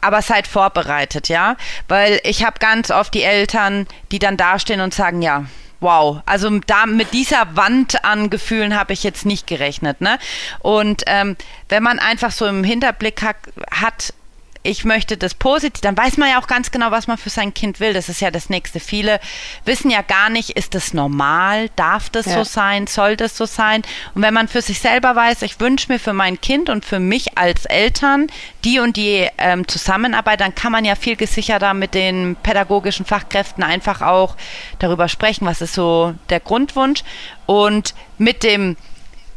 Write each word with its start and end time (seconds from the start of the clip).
aber 0.00 0.22
seid 0.22 0.46
vorbereitet, 0.46 1.28
ja, 1.28 1.56
weil 1.88 2.20
ich 2.24 2.44
habe 2.44 2.58
ganz 2.58 2.90
oft 2.90 3.14
die 3.14 3.22
Eltern, 3.22 3.86
die 4.12 4.18
dann 4.18 4.36
dastehen 4.36 4.80
und 4.80 4.94
sagen, 4.94 5.22
ja. 5.22 5.44
Wow, 5.82 6.20
also 6.26 6.50
da 6.66 6.84
mit 6.84 7.14
dieser 7.14 7.56
Wand 7.56 8.04
an 8.04 8.28
Gefühlen 8.28 8.78
habe 8.78 8.92
ich 8.92 9.02
jetzt 9.02 9.24
nicht 9.24 9.46
gerechnet, 9.46 10.02
ne? 10.02 10.18
Und 10.58 11.04
ähm, 11.06 11.36
wenn 11.70 11.82
man 11.82 11.98
einfach 11.98 12.32
so 12.32 12.44
im 12.46 12.64
Hinterblick 12.64 13.22
hat, 13.22 13.36
hat 13.70 14.12
ich 14.62 14.84
möchte 14.84 15.16
das 15.16 15.32
positiv, 15.34 15.80
dann 15.80 15.96
weiß 15.96 16.18
man 16.18 16.28
ja 16.28 16.40
auch 16.40 16.46
ganz 16.46 16.70
genau, 16.70 16.90
was 16.90 17.06
man 17.06 17.16
für 17.16 17.30
sein 17.30 17.54
Kind 17.54 17.80
will. 17.80 17.94
Das 17.94 18.10
ist 18.10 18.20
ja 18.20 18.30
das 18.30 18.50
Nächste. 18.50 18.78
Viele 18.78 19.18
wissen 19.64 19.90
ja 19.90 20.02
gar 20.02 20.28
nicht, 20.28 20.50
ist 20.50 20.74
das 20.74 20.92
normal? 20.92 21.70
Darf 21.76 22.10
das 22.10 22.26
Ja. 22.26 22.34
so 22.34 22.44
sein? 22.44 22.86
Soll 22.86 23.16
das 23.16 23.36
so 23.36 23.46
sein? 23.46 23.82
Und 24.14 24.20
wenn 24.20 24.34
man 24.34 24.48
für 24.48 24.60
sich 24.60 24.80
selber 24.80 25.16
weiß, 25.16 25.42
ich 25.42 25.60
wünsche 25.60 25.90
mir 25.90 25.98
für 25.98 26.12
mein 26.12 26.40
Kind 26.40 26.68
und 26.68 26.84
für 26.84 26.98
mich 26.98 27.38
als 27.38 27.64
Eltern 27.64 28.26
die 28.64 28.80
und 28.80 28.98
die 28.98 29.26
ähm, 29.38 29.66
Zusammenarbeit, 29.66 30.40
dann 30.40 30.54
kann 30.54 30.72
man 30.72 30.84
ja 30.84 30.94
viel 30.94 31.16
gesicherter 31.16 31.72
mit 31.72 31.94
den 31.94 32.36
pädagogischen 32.42 33.06
Fachkräften 33.06 33.64
einfach 33.64 34.02
auch 34.02 34.36
darüber 34.78 35.08
sprechen, 35.08 35.46
was 35.46 35.62
ist 35.62 35.72
so 35.72 36.14
der 36.28 36.40
Grundwunsch. 36.40 37.02
Und 37.46 37.94
mit 38.18 38.42
dem 38.42 38.76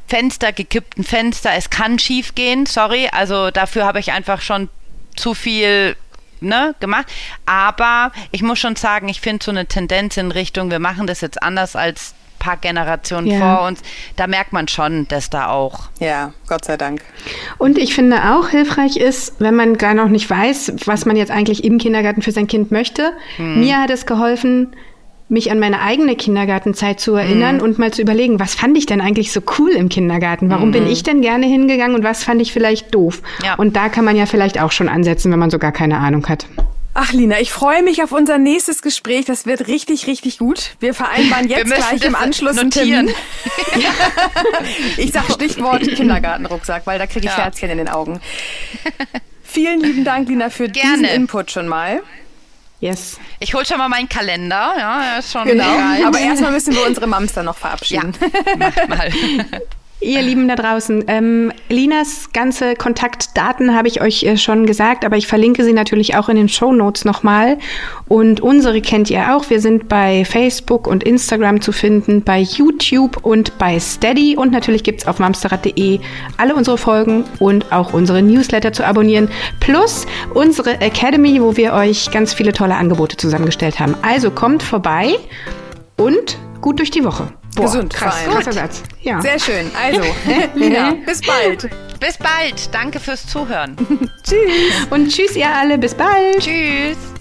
Fenster, 0.07 0.51
gekippten 0.51 1.05
Fenster, 1.05 1.51
es 1.53 1.69
kann 1.69 1.97
schief 1.97 2.35
gehen, 2.35 2.65
sorry, 2.65 3.07
also 3.11 3.51
dafür 3.51 3.85
habe 3.85 3.99
ich 3.99 4.11
einfach 4.11 4.41
schon 4.41 4.67
zu 5.15 5.33
viel 5.33 5.95
ne, 6.41 6.75
gemacht. 6.79 7.07
Aber 7.45 8.11
ich 8.31 8.41
muss 8.43 8.59
schon 8.59 8.75
sagen, 8.75 9.09
ich 9.09 9.21
finde 9.21 9.43
so 9.43 9.51
eine 9.51 9.65
Tendenz 9.65 10.17
in 10.17 10.31
Richtung, 10.31 10.69
wir 10.71 10.79
machen 10.79 11.07
das 11.07 11.21
jetzt 11.21 11.41
anders 11.41 11.75
als 11.75 12.13
ein 12.13 12.39
paar 12.39 12.57
Generationen 12.57 13.27
Ja. 13.27 13.39
vor 13.57 13.67
uns. 13.67 13.81
Da 14.17 14.27
merkt 14.27 14.51
man 14.51 14.67
schon, 14.67 15.07
dass 15.07 15.29
da 15.29 15.47
auch. 15.47 15.89
Ja, 15.99 16.33
Gott 16.47 16.65
sei 16.65 16.75
Dank. 16.75 17.01
Und 17.57 17.77
ich 17.77 17.93
finde 17.95 18.17
auch 18.35 18.49
hilfreich 18.49 18.97
ist, 18.97 19.35
wenn 19.39 19.55
man 19.55 19.77
gar 19.77 19.93
noch 19.93 20.09
nicht 20.09 20.29
weiß, 20.29 20.73
was 20.85 21.05
man 21.05 21.15
jetzt 21.15 21.31
eigentlich 21.31 21.63
im 21.63 21.77
Kindergarten 21.77 22.21
für 22.21 22.31
sein 22.33 22.47
Kind 22.47 22.71
möchte. 22.71 23.13
Mir 23.37 23.79
hat 23.81 23.89
es 23.89 24.05
geholfen, 24.05 24.75
mich 25.29 25.49
an 25.51 25.59
meine 25.59 25.81
eigene 25.81 26.15
Kindergartenzeit 26.15 26.99
zu 26.99 27.15
erinnern 27.15 27.61
und 27.61 27.79
mal 27.79 27.91
zu 27.91 28.01
überlegen, 28.01 28.39
was 28.39 28.53
fand 28.55 28.77
ich 28.77 28.85
denn 28.85 29.01
eigentlich 29.01 29.31
so 29.31 29.41
cool 29.57 29.71
im 29.71 29.89
Kindergarten? 29.89 30.49
Warum 30.49 30.71
bin 30.71 30.85
ich 30.87 31.03
denn 31.03 31.21
gerne 31.21 31.45
hingegangen 31.45 31.95
und 31.95 32.03
was 32.03 32.23
fand 32.23 32.41
ich 32.41 32.53
vielleicht 32.53 32.93
doof? 32.93 33.21
Ja. 33.43 33.55
Und 33.55 33.75
da 33.75 33.89
kann 33.89 34.05
man 34.05 34.15
ja 34.15 34.25
vielleicht 34.25 34.59
auch 34.61 34.71
schon 34.71 34.89
ansetzen, 34.89 35.31
wenn 35.31 35.39
man 35.39 35.49
so 35.49 35.57
gar 35.59 35.71
keine 35.71 35.97
Ahnung 35.97 36.27
hat. 36.27 36.45
Ach, 36.95 37.11
Lina, 37.11 37.39
ich 37.41 37.51
freue 37.51 37.81
mich 37.81 38.03
auf 38.03 38.11
unser 38.11 38.37
nächstes 38.37 38.83
Gespräch. 38.83 39.25
Das 39.25 39.47
wird 39.47 39.67
richtig, 39.67 40.05
richtig 40.05 40.37
gut. 40.37 40.75
Wir 40.79 40.93
vereinbaren 40.93 41.47
jetzt 41.49 41.65
müssen 41.67 41.81
gleich 41.81 42.05
im 42.05 42.13
Anschluss 42.15 42.57
einen 42.59 42.69
notieren. 42.69 43.07
Termin. 43.07 43.15
Ich 44.97 45.11
sag 45.11 45.25
Stichwort 45.31 45.81
Kindergartenrucksack, 45.95 46.85
weil 46.85 46.99
da 46.99 47.07
kriege 47.07 47.25
ich 47.25 47.31
Ja. 47.35 47.45
Herzchen 47.45 47.71
in 47.71 47.79
den 47.79 47.89
Augen. 47.89 48.19
Vielen 49.41 49.79
lieben 49.81 50.03
Dank, 50.03 50.29
Lina, 50.29 50.51
für 50.51 50.69
diesen 50.69 51.01
Gerne. 51.01 51.13
Input 51.15 51.49
schon 51.49 51.67
mal. 51.67 52.01
Yes. 52.83 53.17
Ich 53.39 53.53
hole 53.53 53.65
schon 53.65 53.77
mal 53.77 53.87
meinen 53.87 54.09
Kalender, 54.09 54.73
ja, 54.77 55.03
er 55.13 55.19
ist 55.19 55.31
schon 55.31 55.45
Genau. 55.47 55.63
bereit. 55.63 56.03
Aber 56.05 56.19
erstmal 56.19 56.51
müssen 56.51 56.75
wir 56.75 56.85
unsere 56.85 57.07
Mamster 57.07 57.41
noch 57.41 57.55
verabschieden. 57.57 58.13
Mach 58.57 58.87
mal. 58.89 59.09
Ihr 60.03 60.21
Lieben 60.21 60.49
da 60.49 60.55
draußen, 60.55 61.05
ähm, 61.07 61.53
Linas 61.69 62.33
ganze 62.33 62.75
Kontaktdaten 62.75 63.73
habe 63.73 63.87
ich 63.87 64.01
euch 64.01 64.23
äh, 64.23 64.35
schon 64.35 64.65
gesagt, 64.65 65.05
aber 65.05 65.15
ich 65.15 65.27
verlinke 65.27 65.63
sie 65.63 65.71
natürlich 65.71 66.17
auch 66.17 66.27
in 66.27 66.35
den 66.35 66.49
Show 66.49 66.73
Notes 66.73 67.05
nochmal. 67.05 67.57
Und 68.09 68.41
unsere 68.41 68.81
kennt 68.81 69.09
ihr 69.09 69.33
auch. 69.33 69.49
Wir 69.49 69.61
sind 69.61 69.87
bei 69.87 70.25
Facebook 70.25 70.87
und 70.87 71.03
Instagram 71.03 71.61
zu 71.61 71.71
finden, 71.71 72.21
bei 72.21 72.39
YouTube 72.39 73.25
und 73.25 73.57
bei 73.57 73.79
Steady. 73.79 74.35
Und 74.35 74.51
natürlich 74.51 74.83
gibt's 74.83 75.07
auf 75.07 75.19
mamsterrad.de 75.19 75.99
alle 76.35 76.55
unsere 76.55 76.77
Folgen 76.77 77.23
und 77.39 77.71
auch 77.71 77.93
unsere 77.93 78.21
Newsletter 78.21 78.73
zu 78.73 78.85
abonnieren. 78.85 79.29
Plus 79.61 80.05
unsere 80.33 80.81
Academy, 80.81 81.41
wo 81.41 81.55
wir 81.55 81.73
euch 81.73 82.11
ganz 82.11 82.33
viele 82.33 82.51
tolle 82.51 82.75
Angebote 82.75 83.15
zusammengestellt 83.15 83.79
haben. 83.79 83.95
Also 84.01 84.31
kommt 84.31 84.63
vorbei 84.63 85.15
und 85.95 86.37
gut 86.59 86.79
durch 86.79 86.91
die 86.91 87.05
Woche. 87.05 87.31
Boah, 87.55 87.65
Gesund 87.65 87.93
vor 87.93 88.07
krass, 88.07 88.21
allem. 88.21 88.31
krasser 88.31 88.53
Satz. 88.53 88.83
Ja. 89.01 89.21
Sehr 89.21 89.39
schön. 89.39 89.71
Also, 89.79 90.01
Lina, 90.55 90.95
bis 91.05 91.21
bald. 91.21 91.69
Bis 91.99 92.17
bald. 92.17 92.73
Danke 92.73 92.99
fürs 92.99 93.25
Zuhören. 93.27 93.77
Tschüss. 94.23 94.87
Und 94.89 95.09
tschüss 95.09 95.35
ihr 95.35 95.49
alle, 95.53 95.77
bis 95.77 95.93
bald. 95.93 96.39
Tschüss. 96.39 97.12